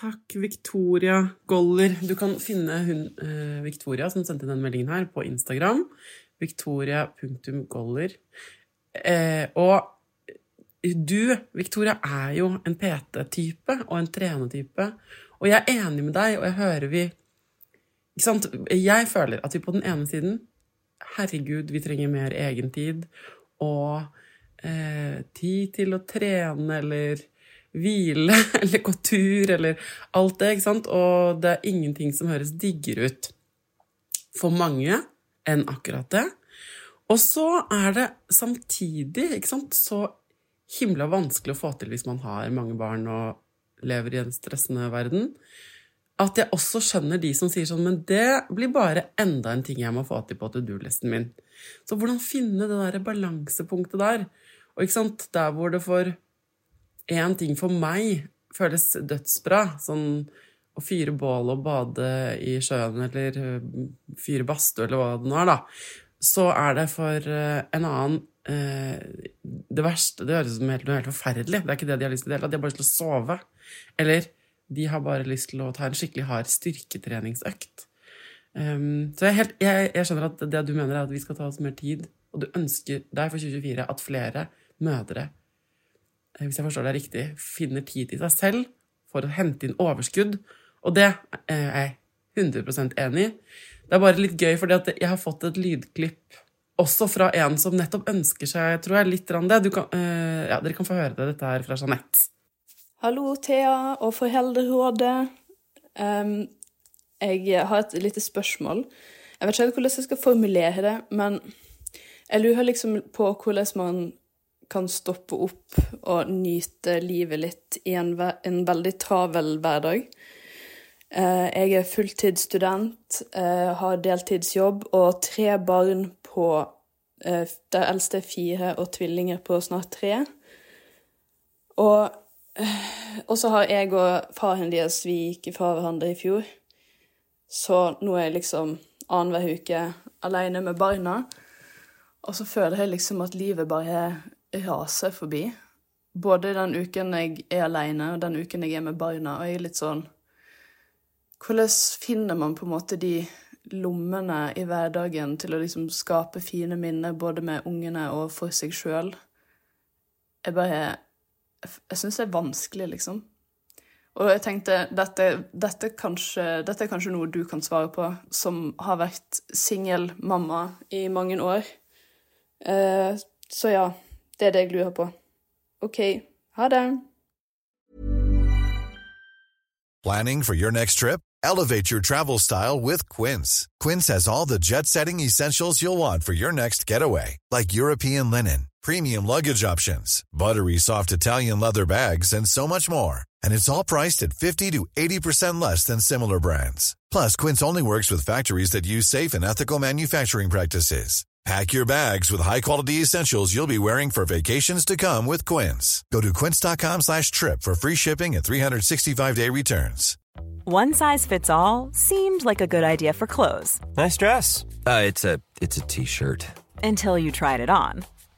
Takk, 0.00 0.38
Victoria 0.40 1.18
Goller. 1.50 1.98
Du 2.00 2.14
kan 2.16 2.38
finne 2.40 2.78
hun 2.86 3.02
eh, 3.20 3.60
Victoria 3.66 4.08
som 4.08 4.24
sendte 4.24 4.48
den 4.48 4.62
meldingen 4.64 4.88
her, 4.88 5.04
på 5.12 5.26
Instagram. 5.28 5.84
Victoria.goller. 6.40 8.14
Eh, 8.96 9.52
og 9.60 9.90
du, 10.80 11.34
Victoria, 11.52 11.98
er 12.00 12.38
jo 12.38 12.54
en 12.64 12.76
PT-type 12.80 13.82
og 13.90 13.98
en 13.98 14.08
trenetype. 14.08 14.86
Og 15.44 15.50
jeg 15.50 15.60
er 15.60 15.82
enig 15.84 16.06
med 16.06 16.16
deg, 16.16 16.38
og 16.38 16.48
jeg 16.48 16.56
hører 16.56 16.88
vi 16.92 17.08
Ikke 18.16 18.24
sant? 18.24 18.48
Jeg 18.72 19.06
føler 19.08 19.44
at 19.44 19.54
vi 19.54 19.60
på 19.62 19.76
den 19.76 19.84
ene 19.86 20.08
siden 20.08 20.40
Herregud, 21.16 21.70
vi 21.70 21.82
trenger 21.82 22.10
mer 22.12 22.34
egentid 22.36 23.06
og 23.64 24.02
eh, 24.62 25.20
tid 25.36 25.74
til 25.76 25.96
å 25.96 26.02
trene 26.08 26.80
eller 26.80 27.22
hvile 27.76 28.36
eller 28.62 28.82
gå 28.84 28.94
tur 29.04 29.54
eller 29.56 29.92
alt 30.18 30.38
det, 30.40 30.54
ikke 30.56 30.66
sant? 30.66 30.90
Og 30.90 31.40
det 31.42 31.56
er 31.56 31.70
ingenting 31.70 32.14
som 32.16 32.30
høres 32.32 32.54
diggere 32.60 33.10
ut 33.10 33.30
for 34.36 34.54
mange 34.54 35.00
enn 35.48 35.66
akkurat 35.70 36.08
det. 36.12 36.26
Og 37.10 37.18
så 37.18 37.46
er 37.74 37.94
det 37.96 38.08
samtidig 38.30 39.30
ikke 39.40 39.50
sant, 39.50 39.74
så 39.74 40.04
himla 40.78 41.08
vanskelig 41.10 41.56
å 41.56 41.58
få 41.58 41.72
til 41.78 41.90
hvis 41.90 42.06
man 42.06 42.20
har 42.22 42.52
mange 42.54 42.76
barn 42.78 43.08
og 43.10 43.86
lever 43.86 44.14
i 44.14 44.20
en 44.22 44.34
stressende 44.34 44.86
verden 44.92 45.32
at 46.20 46.36
jeg 46.36 46.52
også 46.52 46.82
skjønner 46.84 47.20
de 47.20 47.30
som 47.36 47.48
sier 47.52 47.68
sånn 47.68 47.84
Men 47.86 48.00
det 48.08 48.44
blir 48.52 48.72
bare 48.74 49.08
enda 49.20 49.54
en 49.54 49.64
ting 49.64 49.80
jeg 49.80 49.94
må 49.96 50.04
få 50.06 50.20
til 50.28 50.38
på 50.40 50.50
to 50.52 50.62
do-listen 50.64 51.12
min. 51.12 51.30
Så 51.88 51.96
hvordan 51.96 52.20
finne 52.22 52.68
det 52.68 52.76
der 52.76 53.04
balansepunktet 53.04 54.00
der? 54.00 54.26
Og 54.76 54.84
ikke 54.84 54.96
sant, 54.98 55.26
der 55.34 55.54
hvor 55.56 55.72
det 55.72 55.82
for 55.84 56.12
én 57.10 57.36
ting 57.38 57.56
for 57.58 57.72
meg 57.72 58.28
føles 58.54 58.92
dødsbra, 58.96 59.62
sånn 59.82 60.04
å 60.78 60.82
fyre 60.84 61.14
bål 61.18 61.52
og 61.54 61.62
bade 61.64 62.10
i 62.46 62.56
sjøen 62.62 63.04
eller 63.06 63.38
øh, 63.40 63.86
fyre 64.20 64.46
badstue 64.48 64.86
eller 64.86 65.00
hva 65.00 65.10
det 65.20 65.30
nå 65.30 65.38
er, 65.40 65.50
da, 65.50 65.56
så 66.20 66.50
er 66.54 66.76
det 66.78 66.86
for 66.92 67.30
øh, 67.32 67.62
en 67.76 67.86
annen 67.88 68.18
eh, 68.50 69.00
Det 69.42 69.84
verste 69.84 70.26
Det 70.26 70.36
høres 70.36 70.56
ut 70.56 70.60
som 70.60 70.72
helt, 70.72 70.90
helt 70.90 71.10
forferdelig. 71.10 71.62
Det 71.64 71.72
er 71.72 71.78
ikke 71.78 71.88
det 71.90 71.98
de 72.00 72.06
har 72.06 72.12
lyst 72.14 72.26
til. 72.26 72.34
De 72.36 72.40
har 72.40 72.62
bare 72.62 72.70
lyst 72.70 72.80
til 72.80 72.86
å 72.86 72.90
sove. 72.90 73.36
Eller 74.00 74.30
de 74.70 74.86
har 74.90 75.02
bare 75.04 75.26
lyst 75.26 75.50
til 75.52 75.62
å 75.64 75.72
ta 75.74 75.88
en 75.88 75.96
skikkelig 75.96 76.28
hard 76.28 76.50
styrketreningsøkt. 76.50 77.86
Um, 78.54 79.12
så 79.18 79.28
jeg, 79.28 79.36
helt, 79.36 79.52
jeg, 79.62 79.90
jeg, 79.94 80.06
skjønner 80.06 80.26
at 80.26 80.42
det 80.52 80.62
du 80.66 80.72
mener, 80.74 80.94
er 80.94 81.04
at 81.04 81.12
vi 81.12 81.22
skal 81.22 81.38
ta 81.38 81.46
oss 81.50 81.60
mer 81.62 81.74
tid, 81.78 82.06
og 82.34 82.44
du 82.44 82.48
ønsker 82.58 83.04
deg 83.14 83.32
for 83.32 83.42
2024 83.42 83.86
at 83.94 84.02
flere 84.02 84.44
mødre, 84.82 85.28
eh, 86.38 86.44
hvis 86.46 86.58
jeg 86.58 86.66
forstår 86.66 86.86
deg 86.88 86.98
riktig, 86.98 87.24
finner 87.42 87.86
tid 87.86 88.12
til 88.12 88.22
seg 88.22 88.34
selv 88.34 88.68
for 89.10 89.26
å 89.26 89.34
hente 89.34 89.66
inn 89.66 89.78
overskudd. 89.82 90.38
Og 90.86 90.94
det 90.96 91.10
er 91.50 91.64
jeg 91.66 91.96
100 92.38 92.94
enig 93.02 93.26
i. 93.26 93.32
Det 93.90 93.98
er 93.98 94.02
bare 94.02 94.22
litt 94.22 94.38
gøy, 94.38 94.54
fordi 94.58 94.94
jeg 94.94 95.10
har 95.10 95.18
fått 95.18 95.48
et 95.48 95.58
lydklipp 95.58 96.38
også 96.80 97.08
fra 97.10 97.28
en 97.36 97.58
som 97.60 97.74
nettopp 97.76 98.08
ønsker 98.08 98.48
seg 98.48 98.78
tror 98.84 99.00
jeg, 99.00 99.10
litt 99.10 99.28
det. 99.28 99.72
Kan, 99.74 99.88
uh, 99.92 100.44
ja, 100.48 100.60
dere 100.62 100.76
kan 100.76 100.88
få 100.88 100.96
høre 100.96 101.14
det. 101.16 101.32
Dette 101.34 101.54
er 101.56 101.66
fra 101.66 101.76
Jeanette. 101.76 102.30
Hallo, 103.00 103.30
Thea 103.40 103.94
og 104.04 104.10
Foreldrerådet. 104.12 105.30
Um, 105.96 106.48
jeg 107.20 107.62
har 107.66 107.78
et 107.78 107.94
lite 107.96 108.20
spørsmål. 108.20 108.82
Jeg 109.40 109.48
vet 109.48 109.54
ikke 109.54 109.64
helt 109.64 109.78
hvordan 109.78 109.94
jeg 109.96 110.04
skal 110.04 110.20
formulere 110.20 110.82
det, 110.84 110.92
men 111.10 111.38
jeg 112.28 112.42
lurer 112.42 112.68
liksom 112.68 112.98
på 113.16 113.30
hvordan 113.44 113.72
man 113.80 114.12
kan 114.70 114.88
stoppe 114.88 115.38
opp 115.48 115.80
og 116.02 116.28
nyte 116.28 116.98
livet 117.00 117.40
litt 117.40 117.80
i 117.88 117.96
en, 117.96 118.12
ve 118.20 118.34
en 118.44 118.60
veldig 118.68 118.92
travel 119.00 119.56
hverdag. 119.64 120.04
Uh, 121.08 121.48
jeg 121.56 121.72
er 121.80 121.90
fulltidsstudent, 121.96 123.22
uh, 123.32 123.72
har 123.80 124.04
deltidsjobb 124.04 124.90
og 124.92 125.22
tre 125.24 125.56
barn 125.56 126.10
på 126.20 126.52
uh, 126.60 127.44
Det 127.72 127.80
eldste 127.80 128.20
er 128.20 128.28
fire 128.28 128.74
og 128.76 128.92
tvillinger 128.92 129.40
på 129.40 129.56
snart 129.64 129.88
tre. 129.96 130.26
Og, 131.80 132.19
og 133.30 133.38
så 133.38 133.48
har 133.54 133.70
jeg 133.70 133.92
og 133.94 134.34
faren 134.36 134.72
deres 134.72 135.04
Vi 135.06 135.16
gikk 135.30 135.54
fra 135.56 135.74
hverandre 135.76 136.10
i 136.12 136.18
fjor. 136.18 136.46
Så 137.50 137.78
nå 138.02 138.14
er 138.16 138.28
jeg 138.28 138.38
liksom 138.40 138.76
annenhver 139.10 139.58
uke 139.58 139.82
alene 140.26 140.62
med 140.62 140.78
barna. 140.78 141.24
Og 142.26 142.36
så 142.36 142.44
føler 142.44 142.82
jeg 142.82 142.94
liksom 142.94 143.22
at 143.24 143.34
livet 143.34 143.68
bare 143.68 144.22
raser 144.66 145.10
forbi. 145.14 145.48
Både 146.12 146.54
den 146.54 146.74
uken 146.74 147.14
jeg 147.14 147.44
er 147.50 147.64
alene, 147.68 148.12
og 148.14 148.22
den 148.22 148.36
uken 148.42 148.66
jeg 148.66 148.78
er 148.78 148.86
med 148.86 148.98
barna. 148.98 149.38
Og 149.38 149.46
jeg 149.46 149.58
er 149.58 149.68
litt 149.68 149.80
sånn 149.80 150.06
Hvordan 151.40 151.70
finner 152.02 152.36
man 152.36 152.52
på 152.54 152.66
en 152.66 152.72
måte 152.74 152.98
de 153.00 153.22
lommene 153.72 154.50
i 154.60 154.66
hverdagen 154.68 155.38
til 155.40 155.54
å 155.56 155.60
liksom 155.62 155.86
skape 155.88 156.42
fine 156.44 156.76
minner 156.76 157.14
både 157.16 157.40
med 157.40 157.64
ungene 157.64 158.10
og 158.12 158.26
for 158.34 158.52
seg 158.52 158.74
sjøl? 158.76 159.14
Jeg 160.44 160.56
bare 160.56 160.82
Jeg 161.64 161.98
syns 161.98 162.16
det 162.16 162.26
er 162.26 162.32
vanskelig, 162.34 162.88
liksom. 162.94 163.20
Og 164.20 164.30
jeg 164.30 164.42
tenkte 164.42 164.78
dette, 164.90 165.26
dette, 165.52 165.92
kanskje, 165.98 166.62
dette, 166.66 166.84
er 166.84 166.90
kanskje 166.90 167.12
noe 167.14 167.30
du 167.30 167.44
kan 167.48 167.62
svare 167.62 167.92
på, 167.94 168.08
som 168.34 168.72
har 168.82 168.98
vært 169.00 169.42
singel 169.54 170.10
mamma 170.18 170.64
i 170.90 171.06
mange 171.08 171.38
år. 171.40 171.68
Eh, 172.66 173.14
så 173.50 173.72
ja, 173.72 173.86
det 174.40 174.50
er 174.50 174.56
det 174.56 174.66
jeg 174.66 174.72
lurer 174.74 174.90
på. 174.96 175.06
OK, 175.86 176.00
ha 176.56 176.68
det. 176.68 176.84
Planning 180.02 180.42
for 180.42 180.54
your 180.54 180.70
next 180.70 180.96
trip? 180.96 181.20
Elevate 181.42 181.90
your 181.90 182.00
travel 182.00 182.38
style 182.38 182.80
with 182.80 183.08
Quince. 183.08 183.68
Quince 183.80 184.08
has 184.08 184.26
all 184.26 184.46
the 184.46 184.58
jet-setting 184.58 185.20
essentials 185.20 185.82
you'll 185.82 185.98
want 185.98 186.24
for 186.24 186.32
your 186.32 186.52
next 186.52 186.86
getaway, 186.86 187.36
like 187.50 187.74
European 187.74 188.30
linen, 188.30 188.66
premium 188.82 189.26
luggage 189.26 189.62
options, 189.64 190.24
buttery 190.32 190.78
soft 190.78 191.12
Italian 191.12 191.60
leather 191.60 191.86
bags, 191.86 192.32
and 192.32 192.48
so 192.48 192.66
much 192.66 192.90
more. 192.90 193.22
And 193.42 193.54
it's 193.54 193.68
all 193.68 193.84
priced 193.84 194.22
at 194.22 194.32
50 194.32 194.70
to 194.72 194.86
80% 194.96 195.60
less 195.60 195.84
than 195.84 196.00
similar 196.00 196.40
brands. 196.40 196.96
Plus, 197.10 197.36
Quince 197.36 197.62
only 197.62 197.82
works 197.82 198.10
with 198.10 198.24
factories 198.24 198.70
that 198.70 198.86
use 198.86 199.06
safe 199.06 199.34
and 199.34 199.44
ethical 199.44 199.78
manufacturing 199.78 200.50
practices. 200.50 201.24
Pack 201.46 201.72
your 201.72 201.86
bags 201.86 202.30
with 202.30 202.42
high-quality 202.42 202.94
essentials 203.00 203.54
you'll 203.54 203.66
be 203.66 203.78
wearing 203.78 204.10
for 204.10 204.26
vacations 204.26 204.84
to 204.84 204.96
come 204.96 205.24
with 205.24 205.44
Quince. 205.46 206.04
Go 206.12 206.20
to 206.20 206.32
quince.com 206.34 207.00
slash 207.00 207.30
trip 207.30 207.62
for 207.62 207.74
free 207.74 207.94
shipping 207.94 208.36
and 208.36 208.44
365-day 208.44 209.48
returns. 209.48 210.18
One 210.64 210.92
size 210.92 211.26
fits 211.26 211.48
all 211.48 211.90
seemed 211.94 212.44
like 212.44 212.60
a 212.60 212.66
good 212.66 212.84
idea 212.84 213.14
for 213.14 213.26
clothes. 213.26 213.80
Nice 213.96 214.16
dress. 214.18 214.64
Uh, 214.86 215.02
it's 215.04 215.24
a 215.24 215.40
it's 215.60 215.78
a 215.78 215.80
t-shirt. 215.80 216.46
Until 216.82 217.18
you 217.18 217.32
tried 217.32 217.60
it 217.60 217.70
on. 217.70 218.04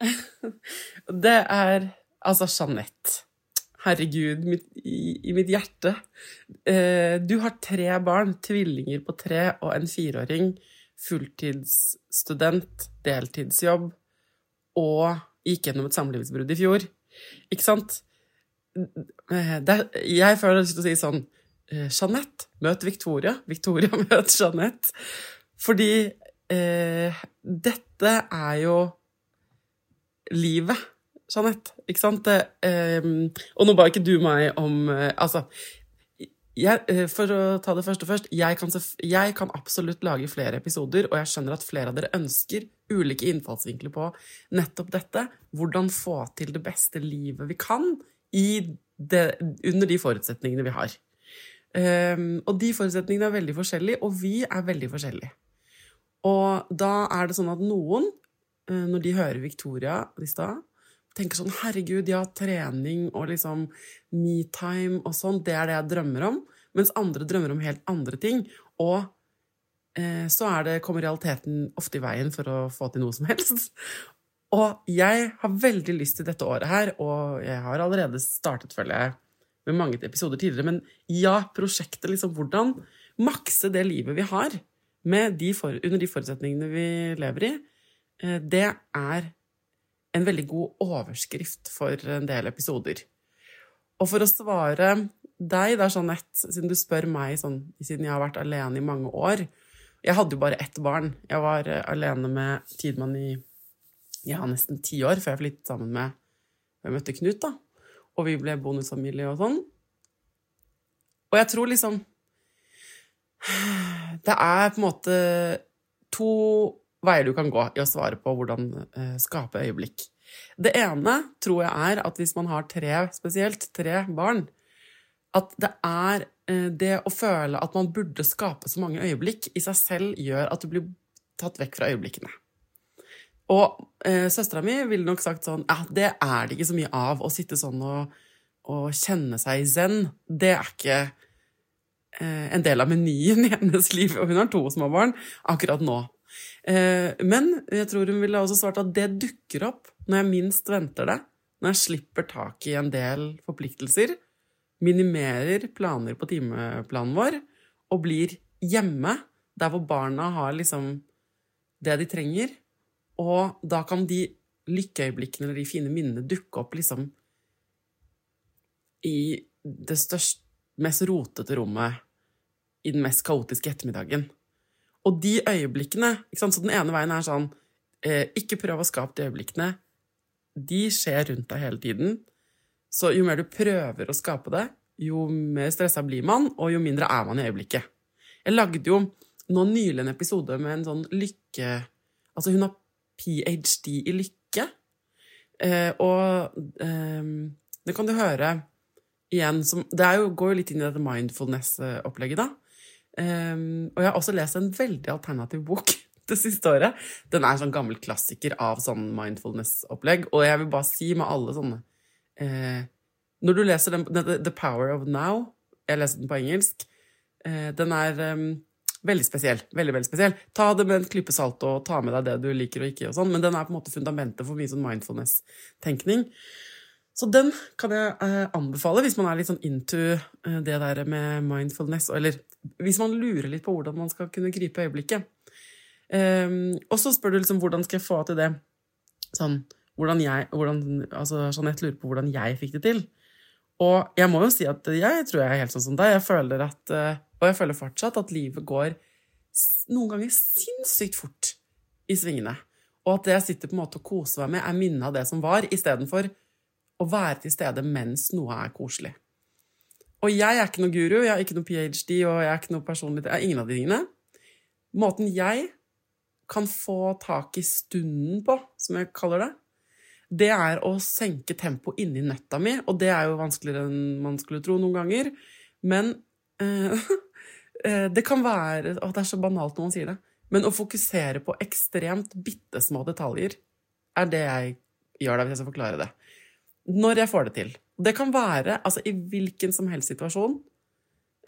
Det 1.26 1.38
er 1.42 1.88
altså 2.26 2.48
Jeanette. 2.50 3.22
Herregud, 3.86 4.42
mitt, 4.48 4.64
i, 4.82 5.14
i, 5.30 5.34
mitt 5.36 5.50
hjerte. 5.52 5.92
Eh, 6.66 7.22
du 7.22 7.36
har 7.44 7.54
tre 7.62 7.86
barn, 8.02 8.34
tvillinger 8.42 9.04
på 9.06 9.14
tre 9.20 9.44
og 9.60 9.70
en 9.76 9.86
fireåring. 9.90 10.56
Fulltidsstudent, 11.06 12.88
deltidsjobb 13.06 13.92
og 14.80 15.22
gikk 15.46 15.70
gjennom 15.70 15.86
et 15.88 15.96
samlivsbrudd 15.96 16.50
i 16.50 16.58
fjor. 16.58 16.88
Ikke 17.52 17.64
sant? 17.64 18.00
Det, 18.76 19.76
jeg 20.04 20.38
føler 20.40 20.60
lyst 20.60 20.76
til 20.76 20.82
å 20.82 20.88
si 20.88 20.98
sånn 21.00 21.22
Jeanette, 21.70 22.50
møt 22.62 22.84
Victoria. 22.86 23.36
Victoria, 23.48 23.90
møt 24.10 24.34
Jeanette. 24.34 24.92
Fordi 25.62 25.92
eh, 26.52 27.24
dette 27.42 28.12
er 28.24 28.54
jo 28.64 28.76
livet, 30.34 30.78
Jeanette. 31.30 31.74
Ikke 31.90 32.02
sant? 32.02 32.28
Eh, 32.30 33.02
og 33.56 33.66
nå 33.66 33.74
ba 33.76 33.88
ikke 33.90 34.04
du 34.04 34.16
meg 34.22 34.52
om 34.60 34.86
eh, 34.92 35.10
Altså, 35.18 35.42
jeg, 36.56 36.82
eh, 36.88 37.04
for 37.10 37.30
å 37.34 37.40
ta 37.62 37.74
det 37.76 37.84
første 37.84 38.08
først 38.08 38.28
jeg 38.32 38.58
kan, 38.60 38.70
jeg 39.04 39.34
kan, 39.36 39.50
absolutt 39.58 40.04
lage 40.06 40.30
flere 40.32 40.60
episoder, 40.62 41.10
og 41.10 41.18
jeg 41.20 41.32
skjønner 41.32 41.56
at 41.56 41.66
flere 41.66 41.92
av 41.92 41.98
dere 41.98 42.12
ønsker 42.16 42.68
ulike 42.92 43.28
innfallsvinkler 43.28 43.92
på 43.92 44.10
nettopp 44.56 44.92
dette. 44.94 45.26
Hvordan 45.56 45.90
få 45.92 46.22
til 46.38 46.54
det 46.54 46.62
beste 46.64 47.02
livet 47.02 47.50
vi 47.50 47.58
kan 47.60 47.96
det, 48.32 49.24
under 49.40 49.88
de 49.88 49.98
forutsetningene 50.00 50.64
vi 50.66 50.74
har. 50.74 50.94
Um, 51.76 52.38
og 52.48 52.56
de 52.60 52.70
forutsetningene 52.76 53.28
er 53.28 53.34
veldig 53.34 53.54
forskjellige, 53.56 54.00
og 54.04 54.14
vi 54.20 54.38
er 54.44 54.64
veldig 54.64 54.88
forskjellige. 54.92 55.32
Og 56.26 56.70
da 56.72 56.92
er 57.12 57.28
det 57.28 57.36
sånn 57.36 57.52
at 57.52 57.62
noen 57.62 58.08
når 58.66 59.02
de 59.04 59.12
hører 59.14 59.38
Victoria 59.42 60.00
i 60.22 60.26
stad, 60.26 60.62
tenker 61.16 61.38
sånn 61.38 61.54
Herregud, 61.62 62.08
ja, 62.10 62.22
trening 62.36 63.08
og 63.12 63.30
liksom 63.30 63.66
metime 64.16 65.00
og 65.04 65.14
sånn, 65.16 65.42
det 65.46 65.56
er 65.56 65.70
det 65.70 65.78
jeg 65.78 65.90
drømmer 65.94 66.26
om. 66.30 66.40
Mens 66.76 66.92
andre 66.98 67.24
drømmer 67.28 67.54
om 67.54 67.62
helt 67.64 67.80
andre 67.88 68.18
ting. 68.20 68.42
Og 68.82 68.98
eh, 69.96 70.26
så 70.32 70.50
det, 70.66 70.80
kommer 70.84 71.06
realiteten 71.06 71.70
ofte 71.80 72.00
i 72.00 72.04
veien 72.04 72.32
for 72.34 72.52
å 72.52 72.58
få 72.72 72.90
til 72.92 73.06
noe 73.06 73.16
som 73.16 73.28
helst. 73.30 73.70
Og 74.56 74.86
jeg 74.88 75.30
har 75.40 75.56
veldig 75.62 75.96
lyst 75.96 76.20
til 76.20 76.26
dette 76.28 76.46
året 76.46 76.70
her, 76.70 76.92
og 77.02 77.42
jeg 77.42 77.58
har 77.64 77.82
allerede 77.82 78.20
startet, 78.22 78.76
føler 78.78 78.94
jeg, 78.94 79.14
med 79.66 79.74
mange 79.76 79.98
episoder 79.98 80.38
tidligere, 80.38 80.68
men 80.68 80.78
ja, 81.10 81.40
prosjektet 81.52 82.06
liksom 82.12 82.30
Hvordan 82.36 82.70
makse 83.26 83.72
det 83.74 83.82
livet 83.88 84.14
vi 84.16 84.24
har, 84.30 84.54
de 85.42 85.50
for, 85.58 85.74
under 85.82 85.98
de 85.98 86.08
forutsetningene 86.08 86.68
vi 86.70 86.86
lever 87.18 87.48
i, 87.48 87.50
eh, 87.58 87.75
det 88.22 88.68
er 88.96 89.26
en 90.16 90.24
veldig 90.24 90.46
god 90.48 90.86
overskrift 90.86 91.68
for 91.72 92.00
en 92.16 92.28
del 92.28 92.48
episoder. 92.48 93.02
Og 94.00 94.08
for 94.10 94.24
å 94.24 94.28
svare 94.28 94.90
deg, 95.36 95.76
da, 95.80 95.88
Jeanette, 95.88 96.32
siden 96.36 96.70
du 96.70 96.76
spør 96.76 97.08
meg 97.12 97.36
sånn, 97.40 97.60
siden 97.80 98.06
jeg 98.06 98.14
har 98.14 98.22
vært 98.22 98.40
alene 98.40 98.80
i 98.80 98.84
mange 98.84 99.12
år 99.12 99.46
Jeg 100.04 100.14
hadde 100.14 100.36
jo 100.36 100.38
bare 100.38 100.58
ett 100.62 100.76
barn. 100.78 101.08
Jeg 101.26 101.40
var 101.42 101.66
eh, 101.66 101.82
alene 101.90 102.28
med 102.30 102.74
Tidemann 102.78 103.16
i 103.18 103.32
ja, 104.28 104.44
nesten 104.46 104.78
ti 104.84 105.00
år 105.02 105.18
før 105.18 105.32
jeg 105.32 105.40
flyttet 105.40 105.70
sammen 105.72 105.90
med 105.96 106.12
Jeg 106.84 106.94
møtte 106.94 107.14
Knut, 107.16 107.40
da. 107.42 107.50
Og 108.16 108.28
vi 108.28 108.36
ble 108.38 108.54
bonusfamilie 108.60 109.26
og 109.26 109.40
sånn. 109.40 109.58
Og 111.32 111.38
jeg 111.40 111.48
tror 111.50 111.72
liksom 111.72 111.98
Det 114.22 114.36
er 114.36 114.70
på 114.70 114.78
en 114.78 114.86
måte 114.86 115.16
to 116.14 116.30
veier 117.04 117.26
du 117.26 117.34
kan 117.36 117.50
gå 117.52 117.68
i 117.76 117.82
å 117.82 117.88
svare 117.88 118.18
på 118.20 118.34
hvordan 118.36 118.68
eh, 118.86 119.16
skape 119.22 119.64
øyeblikk. 119.66 120.06
Det 120.58 120.72
ene 120.78 121.18
tror 121.42 121.64
jeg 121.66 121.90
er 121.90 122.02
at 122.06 122.20
hvis 122.20 122.34
man 122.38 122.48
har 122.50 122.66
tre, 122.70 122.94
spesielt 123.14 123.68
tre 123.76 124.04
barn, 124.08 124.46
at 125.36 125.52
det 125.60 125.72
er 125.84 126.26
eh, 126.50 126.68
det 126.72 126.94
å 127.04 127.12
føle 127.12 127.60
at 127.60 127.76
man 127.76 127.92
burde 127.94 128.24
skape 128.26 128.70
så 128.70 128.82
mange 128.82 129.02
øyeblikk, 129.04 129.50
i 129.54 129.62
seg 129.62 129.78
selv 129.78 130.20
gjør 130.20 130.50
at 130.52 130.64
du 130.64 130.72
blir 130.72 130.88
tatt 131.40 131.60
vekk 131.60 131.78
fra 131.78 131.90
øyeblikkene. 131.92 132.32
Og 133.52 133.78
eh, 134.06 134.26
søstera 134.32 134.62
mi 134.66 134.74
ville 134.90 135.06
nok 135.06 135.22
sagt 135.22 135.46
sånn 135.46 135.62
Ja, 135.68 135.84
det 135.86 136.08
er 136.14 136.48
det 136.48 136.56
ikke 136.56 136.70
så 136.72 136.78
mye 136.78 136.90
av 136.90 137.22
å 137.22 137.30
sitte 137.30 137.58
sånn 137.58 137.78
og, 137.84 138.16
og 138.72 138.88
kjenne 138.96 139.38
seg 139.38 139.62
i 139.62 139.68
zen. 139.70 140.00
Det 140.26 140.50
er 140.56 140.72
ikke 140.72 140.98
eh, 142.18 142.48
en 142.56 142.64
del 142.66 142.82
av 142.82 142.90
menyen 142.90 143.46
i 143.46 143.52
hennes 143.54 143.92
liv. 143.94 144.16
Og 144.18 144.32
hun 144.32 144.40
har 144.40 144.50
to 144.50 144.64
små 144.74 144.90
barn 144.90 145.14
akkurat 145.46 145.84
nå. 145.84 146.00
Eh, 146.66 147.14
men 147.22 147.52
jeg 147.70 147.86
tror 147.90 148.10
hun 148.10 148.22
ville 148.24 148.42
også 148.42 148.58
svart 148.58 148.80
at 148.82 148.92
det 148.94 149.08
dukker 149.22 149.68
opp 149.68 149.92
når 150.06 150.20
jeg 150.20 150.30
minst 150.32 150.70
venter 150.70 151.08
det. 151.08 151.18
Når 151.62 151.72
jeg 151.72 151.82
slipper 151.82 152.26
tak 152.28 152.66
i 152.68 152.74
en 152.78 152.90
del 152.92 153.28
forpliktelser, 153.46 154.16
minimerer 154.84 155.70
planer 155.72 156.18
på 156.18 156.28
timeplanen 156.28 157.14
vår 157.16 157.38
og 157.94 158.02
blir 158.04 158.34
hjemme, 158.60 159.14
der 159.56 159.72
hvor 159.72 159.86
barna 159.88 160.28
har 160.34 160.56
liksom 160.56 160.98
det 161.80 161.96
de 162.02 162.08
trenger. 162.10 162.50
Og 163.22 163.62
da 163.64 163.82
kan 163.88 164.04
de 164.08 164.26
lykkeøyeblikkene 164.66 165.46
eller 165.46 165.60
de 165.62 165.68
fine 165.68 165.92
minnene 165.92 166.26
dukke 166.26 166.60
opp 166.60 166.74
liksom 166.76 167.06
i 169.06 169.18
det 169.62 169.98
største, 170.00 170.42
mest 170.82 171.06
rotete 171.08 171.56
rommet 171.56 172.02
i 172.84 172.92
den 172.92 173.00
mest 173.00 173.22
kaotiske 173.24 173.70
ettermiddagen. 173.70 174.26
Og 175.06 175.20
de 175.22 175.38
øyeblikkene 175.46 176.12
ikke 176.30 176.40
sant? 176.40 176.56
Så 176.56 176.64
den 176.64 176.74
ene 176.74 176.94
veien 176.94 177.12
er 177.14 177.24
sånn 177.24 177.50
eh, 178.04 178.32
Ikke 178.38 178.58
prøv 178.60 178.82
å 178.82 178.86
skape 178.86 179.16
de 179.18 179.28
øyeblikkene. 179.28 179.68
De 180.56 180.86
skjer 180.92 181.30
rundt 181.30 181.48
deg 181.52 181.62
hele 181.62 181.82
tiden. 181.82 182.16
Så 182.90 183.12
jo 183.14 183.26
mer 183.26 183.38
du 183.38 183.44
prøver 183.50 184.08
å 184.08 184.16
skape 184.16 184.52
det, 184.54 184.64
jo 185.04 185.26
mer 185.28 185.68
stressa 185.74 186.00
blir 186.06 186.24
man, 186.24 186.48
og 186.56 186.70
jo 186.72 186.80
mindre 186.80 187.08
er 187.12 187.26
man 187.28 187.40
i 187.40 187.44
øyeblikket. 187.44 187.84
Jeg 188.46 188.54
lagde 188.54 188.80
jo 188.88 189.02
nå 189.52 189.64
nylig 189.68 190.02
en 190.02 190.12
episode 190.14 190.56
med 190.62 190.78
en 190.78 190.86
sånn 190.86 191.02
lykke... 191.12 191.74
Altså, 192.36 192.52
hun 192.54 192.64
har 192.64 192.72
ph.d. 193.20 193.92
i 194.00 194.14
lykke. 194.16 194.64
Eh, 195.66 195.92
og 196.04 196.56
eh, 196.84 197.28
det 197.86 197.94
kan 197.96 198.08
du 198.08 198.12
høre 198.16 198.50
igjen 199.32 199.62
som 199.66 199.80
Det 199.88 200.08
jo, 200.18 200.28
går 200.36 200.52
jo 200.52 200.56
litt 200.58 200.72
inn 200.72 200.82
i 200.82 200.86
dette 200.86 201.02
mindfulness-opplegget, 201.02 202.40
da. 202.40 202.48
Um, 203.16 203.88
og 203.94 204.02
jeg 204.02 204.10
har 204.10 204.18
også 204.18 204.34
lest 204.36 204.58
en 204.58 204.68
veldig 204.76 205.08
alternativ 205.14 205.62
bok 205.64 205.92
det 206.30 206.36
siste 206.40 206.68
året. 206.68 206.98
Den 207.32 207.46
er 207.46 207.54
en 207.54 207.62
sånn 207.64 207.74
gammel 207.74 207.98
klassiker 208.02 208.56
av 208.62 208.82
sånn 208.84 209.08
mindfulness-opplegg. 209.16 210.28
Og 210.34 210.44
jeg 210.44 210.60
vil 210.62 210.70
bare 210.74 210.88
si 210.88 211.12
med 211.16 211.28
alle 211.28 211.54
sånne 211.56 211.80
eh, 212.42 212.84
Når 213.46 213.56
du 213.56 213.62
leser 213.64 213.96
den, 213.96 214.06
The 214.12 214.52
Power 214.52 214.92
of 214.96 215.06
Now 215.08 215.52
Jeg 215.88 216.02
leser 216.02 216.22
den 216.22 216.30
på 216.30 216.40
engelsk. 216.40 216.86
Eh, 217.46 217.70
den 217.78 217.94
er 217.94 218.20
um, 218.34 218.46
veldig 219.06 219.26
spesiell. 219.26 219.62
Veldig, 219.70 219.96
veldig 219.96 220.10
spesiell. 220.10 220.36
Ta 220.56 220.72
det 220.74 220.86
med 220.88 221.00
en 221.00 221.10
klype 221.10 221.34
salt 221.34 221.62
og 221.66 221.84
ta 221.86 222.02
med 222.04 222.16
deg 222.18 222.28
det 222.28 222.38
du 222.42 222.50
liker 222.56 222.84
og 222.84 222.92
ikke, 222.92 223.10
og 223.10 223.16
sånn, 223.16 223.30
men 223.32 223.44
den 223.44 223.54
er 223.54 223.68
på 223.68 223.72
en 223.72 223.78
måte 223.78 223.94
fundamentet 223.94 224.46
for 224.46 224.58
mye 224.58 224.72
sånn 224.72 224.82
mindfulness-tenkning. 224.82 226.26
Så 227.16 227.28
den 227.32 227.48
kan 227.80 227.94
jeg 227.94 228.12
eh, 228.20 228.42
anbefale 228.56 229.00
hvis 229.04 229.16
man 229.16 229.30
er 229.30 229.38
litt 229.38 229.48
sånn 229.48 229.62
into 229.64 230.00
eh, 230.12 230.58
det 230.64 230.76
der 230.82 231.00
med 231.08 231.46
mindfulness, 231.48 232.10
eller 232.12 232.36
hvis 232.82 233.00
man 233.00 233.14
lurer 233.16 233.48
litt 233.48 233.64
på 233.64 233.72
hvordan 233.72 233.96
man 233.96 234.12
skal 234.12 234.28
kunne 234.32 234.52
gripe 234.52 234.84
øyeblikket. 234.84 235.24
Um, 236.06 236.76
og 236.86 237.00
så 237.02 237.10
spør 237.10 237.34
du 237.34 237.40
liksom 237.40 237.58
hvordan 237.58 237.82
skal 237.82 237.98
jeg 237.98 238.04
få 238.04 238.20
til 238.28 238.36
det 238.38 238.52
sånn 239.34 239.56
hvordan 239.98 240.20
jeg, 240.22 240.46
hvordan, 240.52 240.82
altså 241.08 241.48
Jeanette 241.48 241.82
lurer 241.82 241.96
på 241.98 242.10
hvordan 242.10 242.28
jeg 242.34 242.58
fikk 242.60 242.76
det 242.76 242.82
til. 242.84 243.00
Og 243.82 244.12
jeg 244.20 244.30
må 244.30 244.42
jo 244.44 244.52
si 244.52 244.68
at 244.68 244.86
jeg 244.92 245.26
tror 245.28 245.42
jeg 245.42 245.48
er 245.48 245.62
helt 245.62 245.72
sånn 245.72 245.86
som 245.86 245.96
deg. 245.98 246.12
Jeg 246.14 246.24
føler 246.26 246.62
at, 246.68 246.82
uh, 246.92 247.18
og 247.40 247.48
jeg 247.48 247.58
føler 247.58 247.78
fortsatt 247.80 248.20
at 248.20 248.32
livet 248.34 248.66
går 248.68 248.94
noen 249.94 250.10
ganger 250.12 250.32
sinnssykt 250.36 251.16
fort 251.16 251.54
i 252.12 252.16
svingene. 252.18 252.54
Og 253.06 253.16
at 253.16 253.28
det 253.28 253.36
jeg 253.38 253.46
sitter 253.48 253.70
på 253.70 253.76
en 253.76 253.82
måte 253.84 254.00
og 254.02 254.06
koser 254.06 254.44
meg 254.44 254.58
med, 254.58 254.66
er 254.68 254.78
minnet 254.78 255.08
av 255.08 255.16
det 255.16 255.24
som 255.28 255.40
var, 255.40 255.64
istedenfor 255.72 256.28
å 257.00 257.06
være 257.10 257.44
til 257.44 257.54
stede 257.54 257.84
mens 257.84 258.30
noe 258.34 258.56
er 258.64 258.74
koselig. 258.74 259.12
Og 260.24 260.32
jeg 260.32 260.58
er 260.58 260.66
ikke 260.66 260.82
noe 260.82 260.94
guru, 260.94 261.18
jeg 261.20 261.32
har 261.32 261.42
ikke 261.42 261.58
noe 261.58 261.68
ph.d., 261.68 262.20
og 262.26 262.40
jeg 262.40 262.50
er 262.50 262.60
ikke 262.60 262.74
noe 262.74 262.86
personlig 262.86 263.26
Jeg 263.26 263.34
er 263.34 263.44
ingen 263.44 263.60
av 263.62 263.68
de 263.68 263.76
tingene. 263.76 264.00
Måten 264.96 265.28
jeg 265.28 265.68
kan 266.50 266.66
få 266.70 267.16
tak 267.20 267.58
i 267.60 267.64
stunden 267.66 268.40
på, 268.46 268.56
som 268.80 268.98
jeg 269.00 269.12
kaller 269.16 269.44
det, 269.44 269.50
det 270.26 270.48
er 270.50 270.80
å 270.86 270.96
senke 271.02 271.54
tempoet 271.58 272.00
inni 272.02 272.22
nøtta 272.24 272.58
mi, 272.62 272.74
og 272.82 272.98
det 272.98 273.12
er 273.14 273.28
jo 273.28 273.38
vanskeligere 273.38 273.86
enn 273.86 274.22
man 274.24 274.38
skulle 274.42 274.62
tro 274.64 274.78
noen 274.80 274.96
ganger. 274.96 275.30
Men 275.86 276.14
eh, 276.62 277.10
eh 277.86 278.08
det 278.10 278.24
kan 278.26 278.42
være 278.42 278.96
Å, 278.96 279.12
det 279.12 279.22
er 279.22 279.28
så 279.28 279.38
banalt 279.42 279.76
når 279.76 279.86
man 279.86 279.94
sier 279.94 280.10
det. 280.10 280.16
Men 280.54 280.66
å 280.66 280.74
fokusere 280.74 281.42
på 281.46 281.54
ekstremt 281.62 282.34
bitte 282.34 282.82
små 282.82 283.04
detaljer 283.06 283.58
er 284.18 284.28
det 284.30 284.42
jeg 284.42 284.76
gjør 285.26 285.38
da, 285.38 285.46
hvis 285.46 285.56
jeg 285.56 285.62
skal 285.62 285.70
forklare 285.70 286.00
det. 286.00 286.10
Når 286.86 287.22
jeg 287.22 287.30
får 287.30 287.48
det 287.48 287.54
til. 287.56 287.70
Det 287.96 288.14
kan 288.14 288.32
være 288.34 288.80
altså, 288.84 289.02
i 289.04 289.12
hvilken 289.12 289.72
som 289.74 289.88
helst 289.90 290.12
situasjon. 290.12 290.58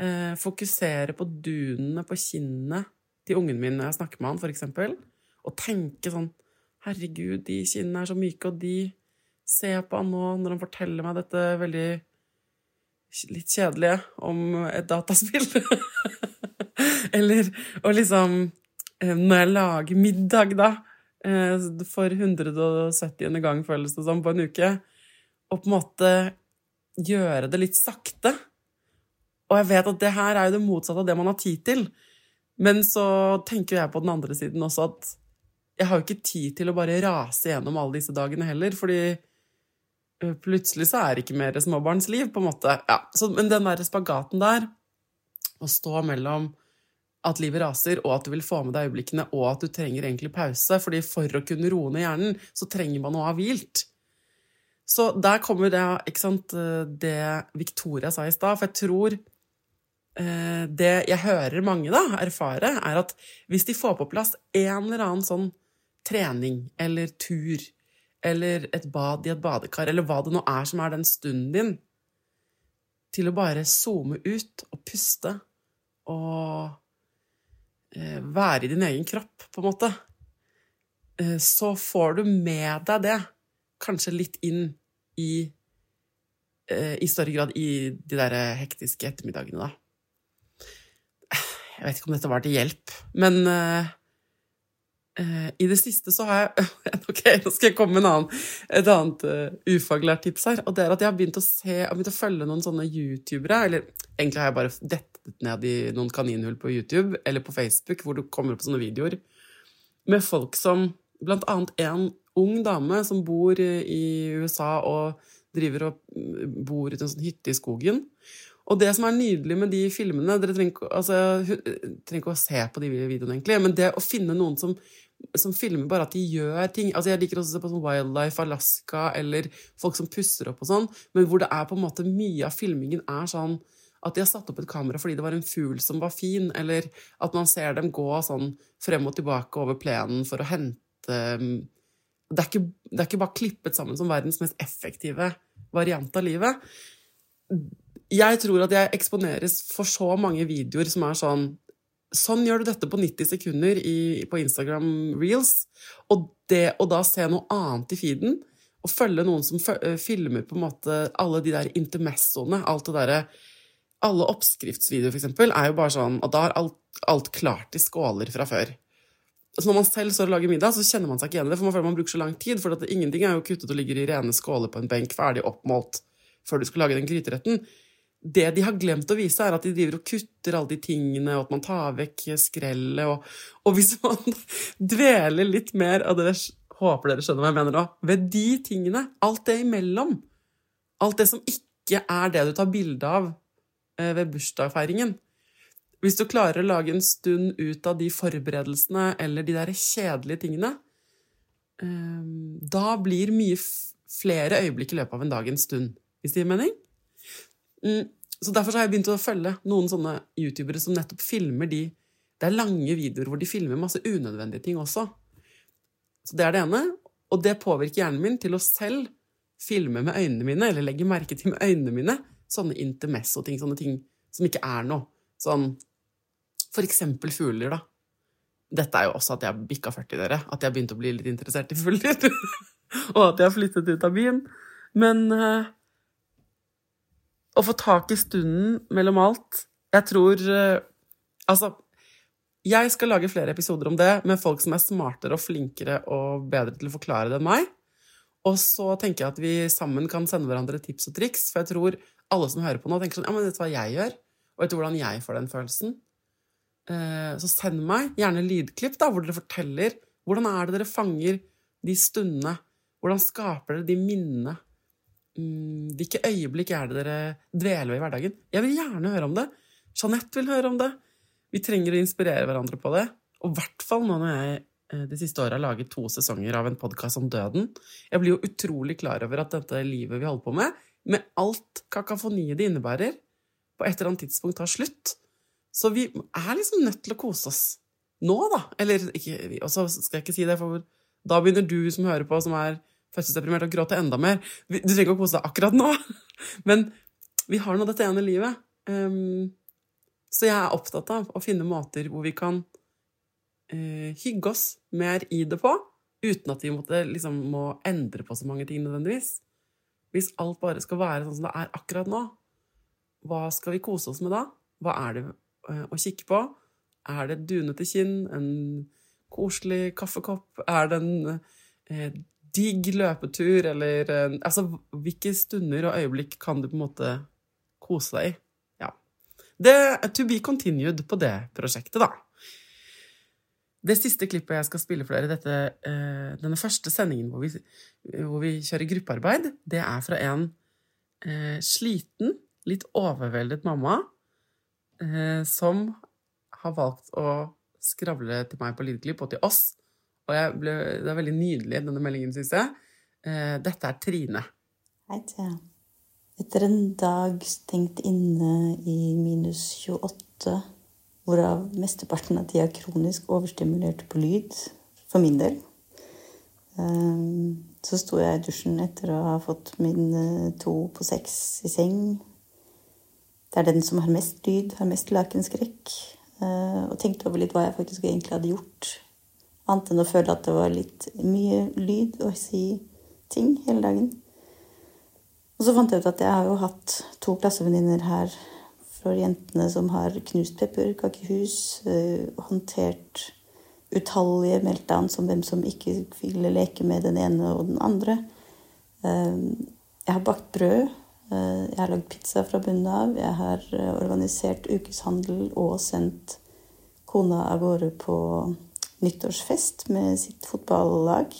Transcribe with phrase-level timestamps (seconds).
[0.00, 2.90] Eh, fokusere på dunene på kinnet
[3.26, 4.96] til ungen min når jeg snakker med han, eksempel.
[5.44, 6.30] Og tenke sånn
[6.86, 8.92] Herregud, de kinnene er så myke, og de
[9.48, 11.88] ser på han nå når han forteller meg dette veldig
[13.32, 13.96] litt kjedelige
[14.28, 15.46] om et dataspill.
[17.16, 17.48] Eller
[17.82, 18.36] og liksom
[19.02, 20.70] eh, Når jeg lager middag, da,
[21.26, 23.40] eh, for 170.
[23.42, 24.70] gang, føles det som, på en uke,
[25.48, 26.12] og på en måte
[26.98, 28.34] gjøre det litt sakte.
[29.48, 31.62] Og jeg vet at det her er jo det motsatte av det man har tid
[31.64, 31.86] til.
[32.60, 33.06] Men så
[33.48, 35.14] tenker jeg på den andre siden også at
[35.78, 39.02] jeg har jo ikke tid til å bare rase gjennom alle disse dagene heller, fordi
[39.14, 42.74] øh, plutselig så er det ikke mer småbarnsliv, på en måte.
[42.90, 44.66] Ja, så, men den der spagaten der,
[45.62, 46.50] å stå mellom
[47.28, 50.06] at livet raser, og at du vil få med deg øyeblikkene, og at du trenger
[50.06, 53.86] egentlig pause, fordi for å kunne roe ned hjernen, så trenger man å ha hvilt.
[54.88, 56.54] Så der kommer det, ikke sant,
[56.88, 57.20] det
[57.60, 63.00] Victoria sa i stad, for jeg tror eh, Det jeg hører mange da erfare, er
[63.02, 63.12] at
[63.52, 65.50] hvis de får på plass en eller annen sånn
[66.08, 67.60] trening eller tur
[68.24, 71.52] eller et bad i et badekar, eller hva det nå er som er den stunden
[71.54, 71.76] din,
[73.14, 75.32] til å bare zoome ut og puste
[76.12, 76.68] og
[77.96, 79.90] eh, være i din egen kropp, på en måte,
[81.20, 83.18] eh, så får du med deg det
[83.82, 84.72] kanskje litt inn
[85.18, 85.32] i
[86.70, 89.74] eh, I større grad i de der hektiske ettermiddagene, da.
[91.78, 93.90] Jeg vet ikke om dette var til hjelp, men uh,
[95.20, 96.66] uh, i det siste så har jeg
[97.12, 98.40] Ok, nå skal jeg komme med en annen,
[98.80, 100.62] et annet uh, ufaglært tips her.
[100.66, 102.84] Og det er at jeg har begynt å se, har begynt å følge noen sånne
[102.88, 103.60] youtubere.
[103.68, 103.86] Eller
[104.18, 108.18] egentlig har jeg bare dettet ned i noen kaninhull på YouTube eller på Facebook, hvor
[108.18, 109.20] du kommer opp sånne videoer
[110.08, 114.02] med folk som Blant annet en ung dame som bor i
[114.38, 115.18] USA og
[115.54, 118.04] driver og mm, bor i en sånn hytte i skogen.
[118.68, 121.18] Og det som er nydelig med de filmene Dere trenger altså,
[122.04, 124.76] trenger ikke å se på de videoene, egentlig, men det å finne noen som
[125.34, 126.92] som filmer bare at de gjør ting.
[126.94, 129.48] Altså Jeg liker også å se på sånn Wildlife Alaska eller
[129.80, 132.54] folk som pusser opp og sånn, men hvor det er på en måte mye av
[132.54, 133.58] filmingen er sånn
[134.06, 136.52] at de har satt opp et kamera fordi det var en fugl som var fin,
[136.54, 136.86] eller
[137.24, 141.66] at man ser dem gå sånn frem og tilbake over plenen for å hente um,
[142.28, 145.30] det, er ikke, det er ikke bare klippet sammen som verdens mest effektive
[145.74, 146.68] variant av livet.
[148.12, 151.48] Jeg tror at jeg eksponeres for så mange videoer som er sånn
[152.08, 154.86] Sånn gjør du dette på 90 sekunder i, på Instagram
[155.20, 155.66] Reels.
[156.08, 158.38] Og det å da se noe annet i feeden,
[158.80, 162.96] og følge noen som eh, filmer på en måte alle de der intermessoene, alt det
[162.96, 163.20] derre
[164.08, 166.76] Alle oppskriftsvideoer, for eksempel, er jo bare sånn at da er alt,
[167.12, 168.72] alt klart i skåler fra før.
[169.58, 171.58] Når man selv står og lager middag, så kjenner man seg ikke igjen i det,
[171.58, 172.60] for man føler man bruker så lang tid.
[172.62, 175.98] For ingenting er jo kuttet og ligger i rene skåler på en benk, ferdig oppmålt,
[176.46, 177.62] før du skal lage den gryteretten
[178.18, 181.36] det de har glemt å vise, er at de driver og kutter alle de tingene,
[181.36, 183.06] og at man tar vekk skrellet.
[183.06, 183.26] Og,
[183.68, 184.38] og hvis man
[184.94, 186.34] dveler litt mer av det
[186.78, 187.80] Håper dere skjønner hva jeg mener nå.
[188.06, 190.12] Ved de tingene, alt det imellom,
[191.02, 193.24] alt det som ikke er det du tar bilde av
[193.98, 195.16] eh, ved bursdagsfeiringen
[196.04, 200.44] Hvis du klarer å lage en stund ut av de forberedelsene eller de der kjedelige
[200.44, 200.76] tingene,
[201.82, 202.28] eh,
[202.76, 203.58] da blir mye
[204.08, 206.70] flere øyeblikk i løpet av en dag en stund, hvis det gir mening?
[207.84, 208.08] Mm.
[208.38, 211.88] Så derfor har jeg begynt å følge noen sånne youtubere som nettopp filmer de
[212.38, 215.08] Det er lange videoer hvor de filmer masse unødvendige ting også.
[216.22, 216.82] Så det er det ene.
[217.34, 219.08] Og det påvirker hjernen min til å selv
[219.58, 222.14] filme med øynene mine, eller legge merke til med øynene mine,
[222.46, 223.98] sånne intermesso-ting, sånne ting
[224.30, 225.08] som ikke er noe.
[225.38, 225.70] Sånn
[226.74, 227.80] for eksempel fugler, da.
[228.68, 230.38] Dette er jo også at jeg bikka 40, dere.
[230.52, 232.18] At jeg begynte å bli litt interessert i fugler.
[233.16, 234.42] og at jeg har flyttet ut av byen.
[234.98, 235.70] Men uh,
[237.56, 240.78] å få tak i stunden mellom alt Jeg tror uh,
[241.48, 241.70] Altså,
[242.68, 246.48] jeg skal lage flere episoder om det med folk som er smartere og flinkere og
[246.52, 247.70] bedre til å forklare det enn meg.
[248.48, 251.70] Og så tenker jeg at vi sammen kan sende hverandre tips og triks, for jeg
[251.70, 251.96] tror
[252.34, 254.12] alle som hører på nå, tenker sånn Ja, men vet du hva jeg gjør?
[254.58, 255.96] Og vet du hvordan jeg får den følelsen?
[256.90, 261.38] Eh, så send meg gjerne lydklipp da, hvor dere forteller hvordan er det dere fanger
[261.86, 262.58] de stundene.
[262.98, 264.58] Hvordan skaper dere de minnene
[265.38, 267.18] Mm, hvilke øyeblikk er det dere
[267.54, 268.32] dveler ved i hverdagen?
[268.50, 269.44] Jeg vil gjerne høre om det.
[269.94, 270.88] Jeanette vil høre om det.
[271.54, 273.04] Vi trenger å inspirere hverandre på det.
[273.44, 276.58] Og i hvert fall nå når jeg eh, de siste åra har laget to sesonger
[276.58, 277.70] av en podkast om døden.
[278.10, 281.84] Jeg blir jo utrolig klar over at dette livet vi holder på med, med alt
[281.92, 283.14] kakafoniet det innebærer,
[283.78, 285.14] på et eller annet tidspunkt tar slutt.
[285.74, 287.62] Så vi er liksom nødt til å kose oss.
[288.26, 288.64] Nå, da.
[288.82, 290.82] Eller ikke Og så skal jeg ikke si det, for
[291.28, 292.80] da begynner du som hører på, som er
[293.14, 294.40] fødselsdeprimert og gråte enda mer.
[294.68, 295.92] Du trenger ikke å kose deg akkurat nå,
[296.68, 296.88] men
[297.48, 298.58] vi har nå dette ene livet.
[298.88, 299.50] Um,
[300.32, 302.60] så jeg er opptatt av å finne måter hvor vi kan
[303.72, 304.64] uh, hygge oss
[304.96, 305.72] mer i det på,
[306.24, 309.38] uten at vi måtte, liksom, må endre på så mange ting nødvendigvis.
[310.14, 312.22] Hvis alt bare skal være sånn som det er akkurat nå,
[313.28, 314.46] hva skal vi kose oss med da?
[314.84, 316.42] Hva er det uh, å kikke på?
[317.08, 318.26] Er det dunete kinn?
[318.34, 318.48] En
[319.32, 320.64] koselig kaffekopp?
[320.68, 321.38] Er det en
[321.90, 322.18] eh,
[322.54, 327.12] digg løpetur, eller eh, Altså, hvilke stunder og øyeblikk kan du på en måte
[327.82, 328.38] kose deg i?
[328.84, 328.92] Ja.
[329.58, 332.12] Det er to be continued på det prosjektet, da.
[333.88, 337.52] Det siste klippet jeg skal spille for dere, dette, eh, denne første sendingen hvor vi,
[338.18, 342.34] hvor vi, kjører gruppearbeid, det er fra en uh, sliten,
[342.68, 343.98] litt overveldet mamma
[345.02, 345.86] eh, som
[346.62, 349.62] har valgt å skravle til meg på lydklipp, og til oss,
[350.28, 352.72] og ble, det er veldig nydelig, denne meldingen, syns jeg.
[353.24, 354.42] Eh, dette er Trine.
[355.08, 355.54] Hei, Thea.
[356.38, 360.52] Etter en dag stengt inne i minus 28,
[361.26, 364.54] hvorav mesteparten av tida kronisk overstimulert på lyd,
[365.08, 365.56] for min del,
[366.76, 367.24] eh,
[367.88, 371.34] så sto jeg i dusjen etter å ha fått min eh, to på seks
[371.66, 371.98] i seng.
[373.48, 375.92] Det er den som har mest lyd, har mest lakenskrekk.
[376.38, 378.90] Og tenkte over litt hva jeg faktisk egentlig hadde gjort
[379.68, 382.78] Annet enn å føle at det var litt mye lyd å si
[383.28, 384.06] ting hele dagen.
[385.58, 388.32] Og så fant jeg ut at jeg har jo hatt to klassevenninner her
[388.98, 393.26] for jentene som har knust pepperkakehus, eh, håndtert
[393.92, 398.16] utallige meltdown som hvem som ikke ville leke med den ene og den andre.
[399.04, 399.36] Eh,
[400.06, 400.88] jeg har bakt brød.
[401.32, 403.16] Eh, Jeg har lagd pizza fra bunnen av.
[403.18, 406.38] Jeg har eh, organisert ukeshandel og sendt
[407.08, 408.16] kona av gårde på
[409.04, 411.32] nyttårsfest med sitt fotballag.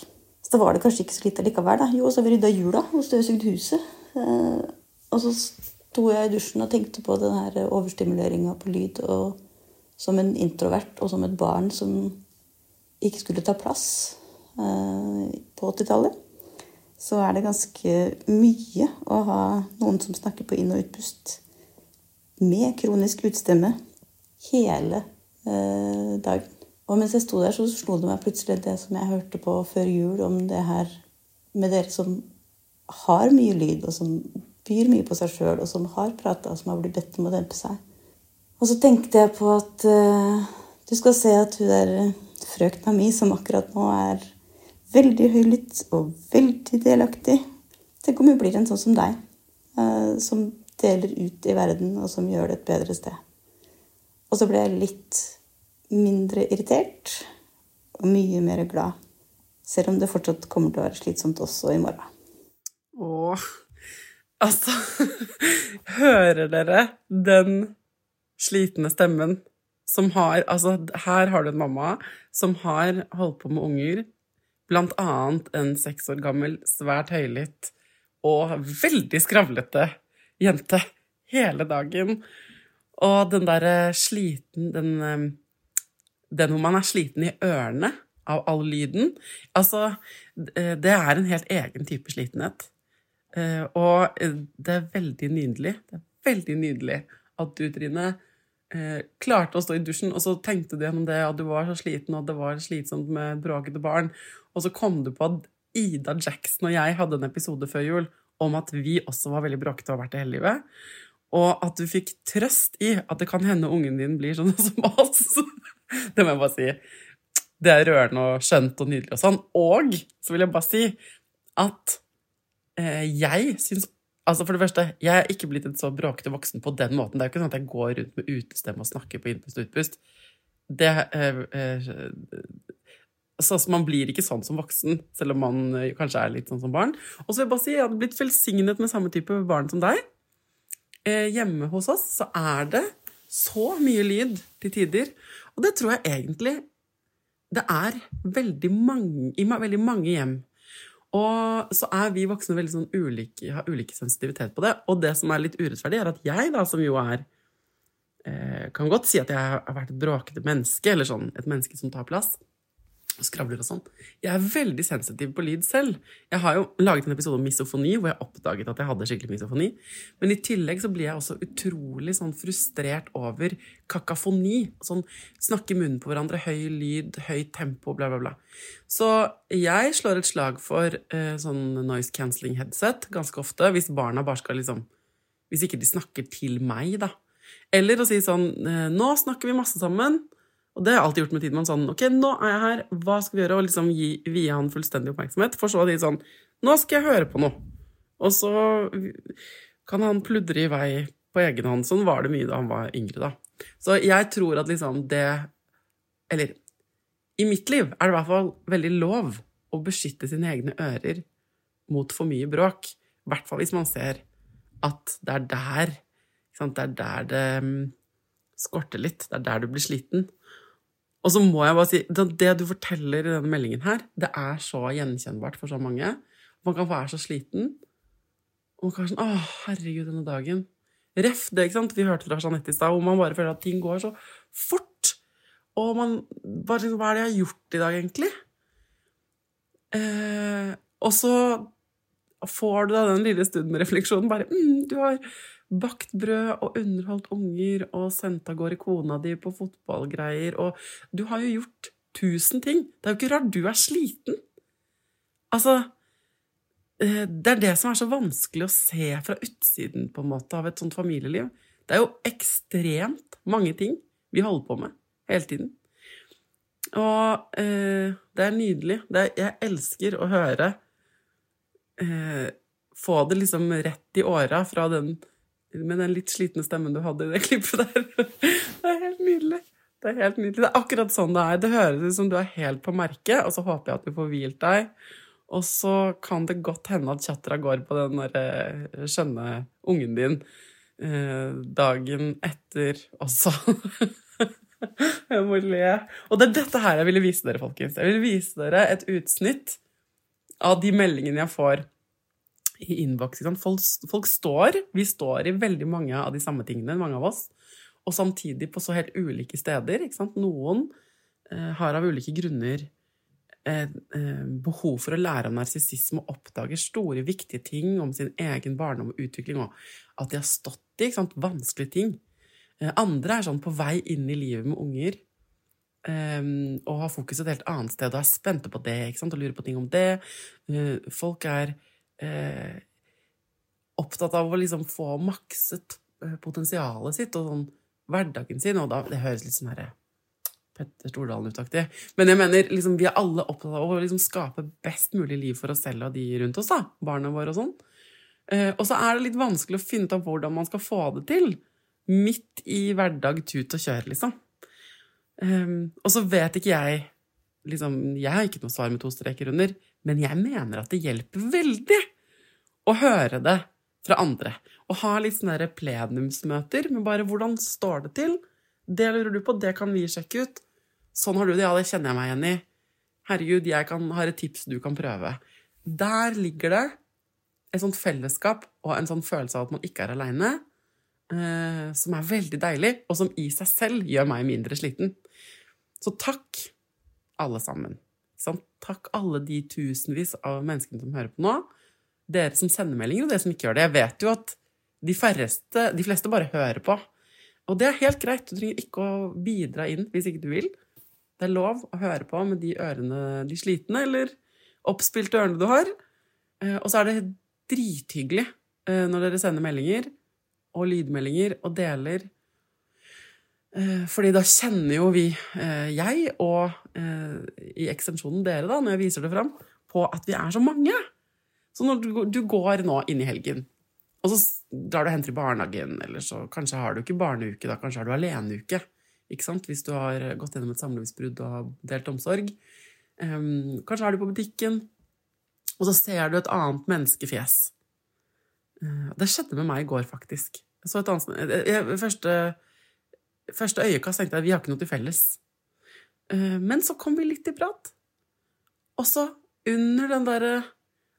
[0.43, 1.81] Så da var det kanskje ikke så lite likevel.
[1.81, 1.91] da.
[1.95, 3.89] Jo, så har vi rydda jula og støvsugd huset.
[4.17, 4.63] Eh,
[5.09, 9.03] og så sto jeg i dusjen og tenkte på den her overstimuleringa på lyd.
[9.09, 9.39] Og
[9.99, 11.99] som en introvert og som et barn som
[13.03, 14.17] ikke skulle ta plass
[14.59, 16.17] på 80-tallet,
[16.99, 17.93] så er det ganske
[18.27, 19.43] mye å ha
[19.79, 21.39] noen som snakker på inn- og utpust
[22.43, 23.73] med kronisk utstemme
[24.51, 25.03] hele
[25.47, 26.55] eh, dagen.
[26.89, 29.59] Og mens jeg sto der, så slo det meg plutselig det som jeg hørte på
[29.69, 30.91] før jul, om det her
[31.59, 32.23] med dere som
[33.05, 34.15] har mye lyd, og som
[34.69, 37.29] byr mye på seg sjøl, og som har prata, og som har blitt bedt om
[37.29, 37.77] å dempe seg.
[38.59, 40.49] Og så tenkte jeg på at eh,
[40.89, 41.93] du skal se at hun der
[42.49, 44.25] frøkna mi, som akkurat nå er
[44.95, 47.39] veldig høylytt og veldig delaktig
[48.05, 49.17] Tenk om hun blir en sånn som deg,
[49.77, 50.47] eh, som
[50.81, 53.17] deler ut i verden, og som gjør det et bedre sted.
[54.31, 55.19] Og så ble jeg litt
[55.93, 57.13] mindre irritert
[57.99, 58.97] og mye mer glad.
[59.67, 62.15] Selv om det fortsatt kommer til å være slitsomt også i morgen.
[62.99, 63.45] Åh,
[64.43, 64.73] altså
[65.99, 67.75] Hører dere den
[68.41, 69.41] slitne stemmen
[69.89, 71.97] som har Altså, her har du en mamma
[72.33, 74.03] som har holdt på med unger,
[74.69, 77.73] blant annet en seks år gammel, svært høylytt
[78.27, 79.89] og veldig skravlete
[80.43, 80.81] jente
[81.33, 82.23] hele dagen.
[83.05, 85.29] Og den derre sliten Den, eh,
[86.35, 87.93] den hvor man er sliten i ørene
[88.29, 89.13] av all lyden
[89.57, 89.95] Altså,
[90.57, 92.69] eh, det er en helt egen type slitenhet.
[93.37, 95.75] Eh, Og eh, det er veldig nydelig.
[95.87, 96.99] Det er veldig nydelig
[97.39, 98.09] at du, Trine,
[98.75, 101.69] eh, klarte å stå i dusjen, og så tenkte du gjennom det, at du var
[101.69, 104.13] så sliten, og det var slitsomt med bråkete barn,
[104.55, 108.09] og så kom du på at Ida Jackson og jeg hadde en episode før jul
[108.43, 110.65] om at vi også var veldig bråkete og har vært det hele livet.
[111.37, 114.89] Og at du fikk trøst i at det kan hende ungen din blir sånn som
[114.95, 115.25] oss.
[116.15, 116.69] Det må jeg bare si.
[117.59, 119.39] Det er rørende og skjønt og nydelig og sånn.
[119.59, 120.85] Og så vil jeg bare si
[121.59, 121.99] at
[122.79, 123.89] eh, jeg syns
[124.29, 127.17] Altså For det første, jeg er ikke blitt en så bråkete voksen på den måten.
[127.17, 129.61] Det er jo ikke sånn at jeg går rundt med utestemme og snakker på innpust
[129.61, 129.97] og utpust.
[130.69, 131.89] Det eh, eh,
[133.39, 136.53] så, altså, Man blir ikke sånn som voksen, selv om man eh, kanskje er litt
[136.53, 136.95] sånn som barn.
[137.25, 139.83] Og så vil jeg bare si, jeg hadde blitt velsignet med samme type barn som
[139.83, 140.01] deg.
[141.09, 142.85] Eh, hjemme hos oss så er det
[143.31, 145.13] så mye lyd til tider.
[145.57, 146.59] Og det tror jeg egentlig
[147.55, 147.97] det er
[148.29, 150.35] veldig mange, i veldig mange hjem.
[151.17, 154.75] Og så er vi voksne veldig sånn ulike, har ulike sensitivitet på det.
[154.93, 157.23] Og det som er litt urettferdig, er at jeg, da, som jo er
[158.29, 161.81] eh, Kan godt si at jeg har vært et bråkete menneske, eller sånn et menneske
[161.81, 162.37] som tar plass.
[163.27, 163.81] Skravler og sånn.
[164.23, 165.97] Jeg er veldig sensitiv på lyd selv.
[166.31, 169.33] Jeg har jo laget en episode om misofoni, hvor jeg oppdaget at jeg hadde skikkelig
[169.33, 169.69] misofoni.
[170.23, 173.57] Men i tillegg så blir jeg også utrolig sånn frustrert over
[173.91, 174.61] kakafoni.
[174.87, 175.03] Sånn
[175.43, 178.35] snakke i munnen på hverandre, høy lyd, høyt tempo, bla, bla, bla.
[178.91, 179.11] Så
[179.55, 184.43] jeg slår et slag for eh, sånn noise cancelling headset ganske ofte, hvis barna bare
[184.43, 184.87] skal liksom
[185.49, 187.15] Hvis ikke de snakker til meg, da.
[187.73, 190.23] Eller å si sånn eh, Nå snakker vi masse sammen.
[190.79, 191.67] Og det har jeg alltid gjort med Tidemann.
[191.67, 193.57] Sånn, ok, nå er jeg her, hva skal vi gjøre?
[193.59, 195.59] Og liksom gi, vie han fullstendig oppmerksomhet.
[195.59, 196.21] For så å si sånn,
[196.63, 197.59] nå skal jeg høre på noe.
[198.23, 198.53] Og så
[199.89, 200.91] kan han pludre i vei
[201.35, 201.87] på egen hånd.
[201.89, 203.67] Sånn var det mye da han var yngre, da.
[203.83, 205.27] Så jeg tror at liksom det
[206.31, 206.53] Eller
[207.41, 209.39] i mitt liv er det i hvert fall veldig lov
[209.75, 211.23] å beskytte sine egne ører
[211.95, 212.91] mot for mye bråk.
[213.27, 214.21] I hvert fall hvis man ser
[214.85, 215.95] at det er der?
[216.59, 217.85] Det er der det mm,
[218.59, 219.27] skorter litt.
[219.31, 220.27] Det er der du blir sliten.
[221.27, 224.61] Og så må jeg bare si, det, du forteller i denne meldingen her, det er
[224.63, 226.15] så gjenkjennbart for så mange.
[226.67, 227.73] Man kan være så sliten.
[228.79, 230.67] Og man kan være sånn Å, herregud, denne dagen.
[231.19, 231.97] Ref det, ikke sant?
[231.97, 234.13] Vi hørte fra Jeanette i stad, hvor man bare føler at ting går så
[234.55, 235.15] fort.
[235.79, 236.21] Og man
[236.67, 238.31] bare liksom Hva er det jeg har gjort i dag, egentlig?
[239.99, 240.71] Eh,
[241.03, 241.33] og så
[242.47, 244.29] får du da den lille stunden med refleksjonen.
[244.31, 245.19] Bare mm, Du har
[245.69, 250.79] bakt brød og underholdt unger og sendt av gårde kona di på fotballgreier, og
[251.13, 252.87] du har jo gjort tusen ting.
[252.99, 254.39] Det er jo ikke rart du er sliten.
[255.53, 255.77] Altså
[257.03, 260.59] eh, Det er det som er så vanskelig å se fra utsiden på en måte
[260.59, 261.51] av et sånt familieliv.
[261.89, 263.97] Det er jo ekstremt mange ting
[264.35, 264.97] vi holder på med
[265.29, 265.71] hele tiden.
[266.97, 269.01] Og eh, det er nydelig.
[269.09, 270.73] Det er, jeg elsker å høre
[272.03, 272.49] eh,
[272.99, 275.13] Få det liksom rett i åra fra den
[275.77, 278.07] med den litt slitne stemmen du hadde i det klippet der.
[278.41, 279.61] Det er helt nydelig.
[279.99, 280.63] Det er helt nydelig.
[280.63, 281.61] Det er akkurat sånn det er.
[281.63, 284.15] Det høres ut som du er helt på merket, og så håper jeg at du
[284.17, 284.93] får hvilt deg.
[285.59, 285.95] Og så
[286.25, 289.47] kan det godt hende at chattera går på den der eh, skjønne
[289.89, 290.37] ungen din
[291.01, 293.55] eh, dagen etter også.
[295.33, 295.95] jeg må le.
[296.29, 297.97] Og det er dette her jeg ville vise dere, folkens.
[297.97, 299.79] Jeg ville vise dere et utsnitt
[300.65, 301.85] av de meldingene jeg får
[302.85, 303.43] i innboks.
[303.59, 307.49] Folk, folk står Vi står i veldig mange av de samme tingene, mange av oss.
[308.07, 310.07] Og samtidig på så helt ulike steder.
[310.39, 310.87] Noen
[311.53, 312.87] eh, har av ulike grunner
[313.69, 313.83] Eh,
[314.15, 318.79] eh, behov for å lære om narsissisme og oppdager store, viktige ting om sin egen
[318.79, 319.75] barndom og utvikling, og
[320.23, 322.15] at de har stått i vanskelige ting.
[322.81, 325.19] Eh, andre er sånn på vei inn i livet med unger
[326.09, 329.65] og har fokuset et helt annet sted og er spente på det og lurer på
[329.67, 330.21] ting om det.
[331.13, 331.75] Folk er
[333.99, 335.99] opptatt av å liksom få makset
[336.45, 337.65] potensialet sitt og sånn
[338.09, 339.91] hverdagen sin, og da, det høres litt sånn herre
[340.79, 341.85] Petter Stordalen-utaktig.
[342.19, 345.59] Men jeg mener, liksom, vi er alle opptatt av å liksom, skape best mulig liv
[345.59, 346.71] for oss selv og de rundt oss.
[346.71, 347.73] da, Barna våre og sånn.
[348.55, 351.03] Eh, og så er det litt vanskelig å finne ut av hvordan man skal få
[351.19, 351.51] det til.
[352.09, 354.37] Midt i hverdag, tut og kjør, liksom.
[355.43, 357.03] Um, og så vet ikke jeg
[357.71, 359.71] liksom, Jeg har ikke noe svar med to streker under,
[360.09, 361.99] men jeg mener at det hjelper veldig
[362.89, 363.59] å høre det
[364.07, 364.55] fra andre.
[364.89, 368.39] Å ha litt sånne plenumsmøter med bare 'hvordan står det til'?
[368.89, 370.61] Det lurer du på, det kan vi sjekke ut.
[371.13, 372.63] Sånn har du det, ja, det kjenner jeg meg igjen i.
[373.29, 375.39] Herregud, jeg kan, har et tips du kan prøve.
[375.85, 376.87] Der ligger det
[377.75, 380.53] et sånt fellesskap og en sånn følelse av at man ikke er aleine,
[381.33, 385.13] eh, som er veldig deilig, og som i seg selv gjør meg mindre sliten.
[386.05, 386.63] Så takk,
[387.43, 387.99] alle sammen.
[388.85, 391.55] Takk alle de tusenvis av menneskene som hører på nå.
[392.31, 393.87] Dere som sender meldinger, og dere som ikke gjør det.
[393.87, 394.55] Jeg vet jo at
[395.09, 396.99] de, færreste, de fleste bare hører på.
[397.69, 398.49] Og det er helt greit.
[398.49, 400.69] Du trenger ikke å bidra inn hvis ikke du vil.
[401.39, 404.33] Det er lov å høre på med de ørene, de slitne eller
[404.89, 405.91] oppspilte ørene du har.
[406.65, 407.29] Eh, og så er det
[407.71, 408.47] drithyggelig
[408.89, 410.09] eh, når dere sender meldinger
[410.79, 412.27] og lydmeldinger og deler.
[413.79, 415.29] Eh, fordi da kjenner jo vi,
[415.95, 419.53] jeg og i ekstensjonen dere, da, når jeg viser det fram,
[419.89, 420.95] på at vi er så mange.
[421.77, 423.67] Så når du går nå inn i helgen
[424.25, 424.39] og så
[424.91, 428.09] drar du henter i barnehagen, eller så kanskje har du ikke barneuke, da kanskje har
[428.09, 428.83] du aleneuke.
[429.31, 429.69] Ikke sant?
[429.69, 432.53] Hvis du har gått gjennom et samlivsbrudd og har delt omsorg.
[433.23, 434.81] Um, kanskje er du på butikken,
[435.79, 437.59] og så ser du et annet menneskefjes.
[439.19, 440.61] Det skjedde med meg i går, faktisk.
[440.85, 442.35] Jeg så et annet, jeg, første,
[443.57, 445.23] første øyekast tenkte jeg vi har ikke noe til felles.
[446.33, 447.93] Uh, men så kom vi litt i prat.
[448.99, 449.29] Og så,
[449.69, 450.57] under den derre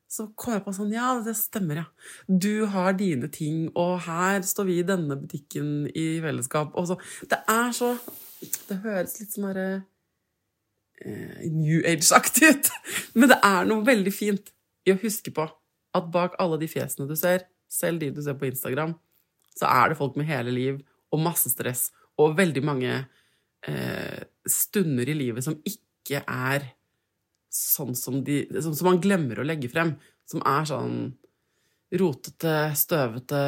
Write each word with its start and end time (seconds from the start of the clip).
så 0.09 0.25
kom 0.33 0.55
jeg 0.55 0.63
på 0.65 0.73
sånn 0.73 0.93
Ja, 0.93 1.11
det 1.21 1.35
stemmer, 1.37 1.83
ja. 1.83 1.85
Du 2.27 2.65
har 2.73 2.95
dine 2.97 3.29
ting, 3.31 3.67
og 3.77 3.99
her 4.07 4.41
står 4.45 4.65
vi 4.69 4.79
i 4.81 4.85
denne 4.87 5.17
butikken 5.19 5.85
i 5.93 6.07
fellesskap. 6.23 6.73
Og 6.73 6.89
så 6.89 6.97
Det 7.29 7.39
er 7.45 7.71
så 7.75 7.93
Det 8.41 8.79
høres 8.85 9.19
litt 9.19 9.35
sånn 9.35 9.49
derre 9.49 9.67
eh, 11.03 11.45
New 11.51 11.83
Age-aktig 11.85 12.49
ut. 12.49 12.71
Men 13.13 13.33
det 13.33 13.37
er 13.45 13.69
noe 13.69 13.85
veldig 13.85 14.13
fint 14.15 14.49
i 14.87 14.95
å 14.95 15.01
huske 15.01 15.33
på 15.35 15.45
at 15.97 16.11
bak 16.13 16.37
alle 16.41 16.57
de 16.61 16.69
fjesene 16.69 17.07
du 17.09 17.15
ser, 17.19 17.45
selv 17.69 18.01
de 18.01 18.09
du 18.13 18.21
ser 18.23 18.37
på 18.39 18.47
Instagram, 18.49 18.95
så 19.57 19.67
er 19.69 19.91
det 19.91 19.99
folk 19.99 20.17
med 20.17 20.29
hele 20.29 20.53
liv 20.53 20.79
og 21.13 21.21
masse 21.21 21.51
stress 21.51 21.89
og 22.19 22.35
veldig 22.37 22.63
mange 22.65 22.93
eh, 23.67 24.19
stunder 24.49 25.09
i 25.09 25.17
livet 25.17 25.45
som 25.45 25.57
ikke 25.67 26.23
er 26.23 26.67
sånn 27.49 27.95
som, 27.97 28.19
de, 28.25 28.43
som, 28.61 28.75
som 28.77 28.91
man 28.91 29.01
glemmer 29.01 29.41
å 29.41 29.47
legge 29.47 29.71
frem. 29.71 29.95
Som 30.29 30.43
er 30.45 30.67
sånn 30.69 30.97
rotete, 31.99 32.55
støvete, 32.77 33.43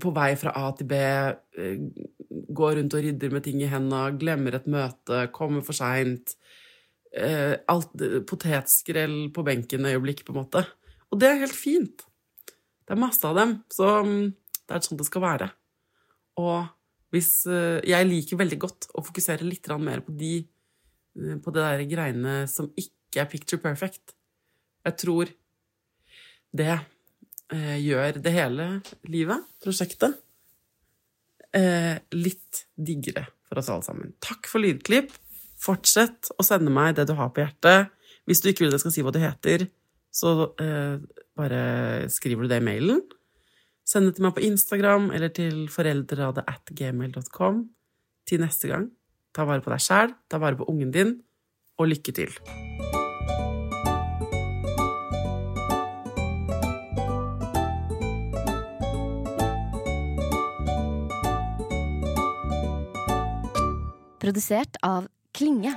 på 0.00 0.12
vei 0.16 0.32
fra 0.40 0.52
A 0.56 0.70
til 0.76 0.88
B, 0.88 0.98
eh, 0.98 1.80
går 2.28 2.78
rundt 2.78 2.96
og 2.96 3.04
rydder 3.04 3.32
med 3.32 3.44
ting 3.44 3.62
i 3.62 3.70
henda, 3.70 4.08
glemmer 4.16 4.56
et 4.56 4.68
møte, 4.70 5.26
kommer 5.32 5.64
for 5.64 5.76
seint. 5.76 6.36
Eh, 7.12 7.56
potetskrell 8.28 9.30
på 9.32 9.44
benken 9.44 9.88
øyeblikk, 9.88 10.24
på 10.26 10.34
en 10.34 10.42
måte. 10.42 10.64
Og 11.08 11.20
det 11.20 11.30
er 11.30 11.42
helt 11.44 11.56
fint. 11.56 12.04
Det 12.84 12.96
er 12.96 13.00
masse 13.00 13.24
av 13.28 13.36
dem. 13.36 13.58
Så 13.72 13.86
det 14.04 14.76
er 14.76 14.84
sånn 14.84 15.00
det 15.00 15.08
skal 15.08 15.24
være. 15.24 15.48
Og 16.40 16.68
hvis 17.14 17.46
eh, 17.48 17.80
Jeg 17.88 18.06
liker 18.08 18.40
veldig 18.40 18.58
godt 18.60 18.88
å 18.94 19.04
fokusere 19.06 19.46
litt 19.46 19.68
mer 19.80 20.02
på 20.04 20.12
de 20.12 20.32
Eh, 21.18 21.36
på 21.42 21.54
det 21.54 21.64
der 21.64 21.84
greiene 21.90 22.38
som 22.50 22.70
ikke 22.78 23.22
er 23.22 23.30
picture 23.30 23.62
perfect. 23.62 24.14
Jeg 24.86 24.96
tror 25.00 25.32
det 26.58 26.74
eh, 26.74 27.76
gjør 27.82 28.20
det 28.24 28.34
hele 28.34 28.70
livet, 29.10 29.44
prosjektet, 29.64 30.24
litt 32.12 32.58
diggere 32.76 33.24
for 33.48 33.58
oss 33.58 33.70
alle 33.72 33.82
sammen. 33.86 34.10
Takk 34.22 34.46
for 34.46 34.62
lydklipp. 34.62 35.08
Fortsett 35.58 36.28
å 36.36 36.44
sende 36.44 36.70
meg 36.70 36.92
det 36.98 37.06
du 37.08 37.14
har 37.18 37.32
på 37.32 37.40
hjertet. 37.40 37.88
Hvis 38.28 38.44
du 38.44 38.50
ikke 38.50 38.66
vil 38.66 38.76
jeg 38.76 38.82
skal 38.82 38.92
si 38.94 39.02
hva 39.02 39.14
du 39.16 39.18
heter, 39.18 39.64
så 40.12 40.52
bare 41.40 41.62
skriver 42.12 42.44
du 42.44 42.52
det 42.52 42.60
i 42.60 42.66
mailen. 42.68 43.00
Send 43.88 44.10
det 44.10 44.18
til 44.18 44.26
meg 44.26 44.34
på 44.36 44.44
Instagram 44.44 45.08
eller 45.16 45.32
til 45.32 45.64
foreldreradet. 45.72 46.44
Til 48.28 48.42
neste 48.44 48.68
gang 48.68 48.90
Ta 49.38 49.44
vare 49.46 49.62
på 49.62 49.70
deg 49.70 49.82
sjæl, 49.82 50.14
ta 50.26 50.40
vare 50.42 50.56
på 50.58 50.66
ungen 50.66 50.90
din, 50.90 51.12
og 51.78 51.86
lykke 51.92 52.10
til. 52.16 52.32
Produsert 64.18 64.80
av 64.82 65.06
Klinge. 65.32 65.76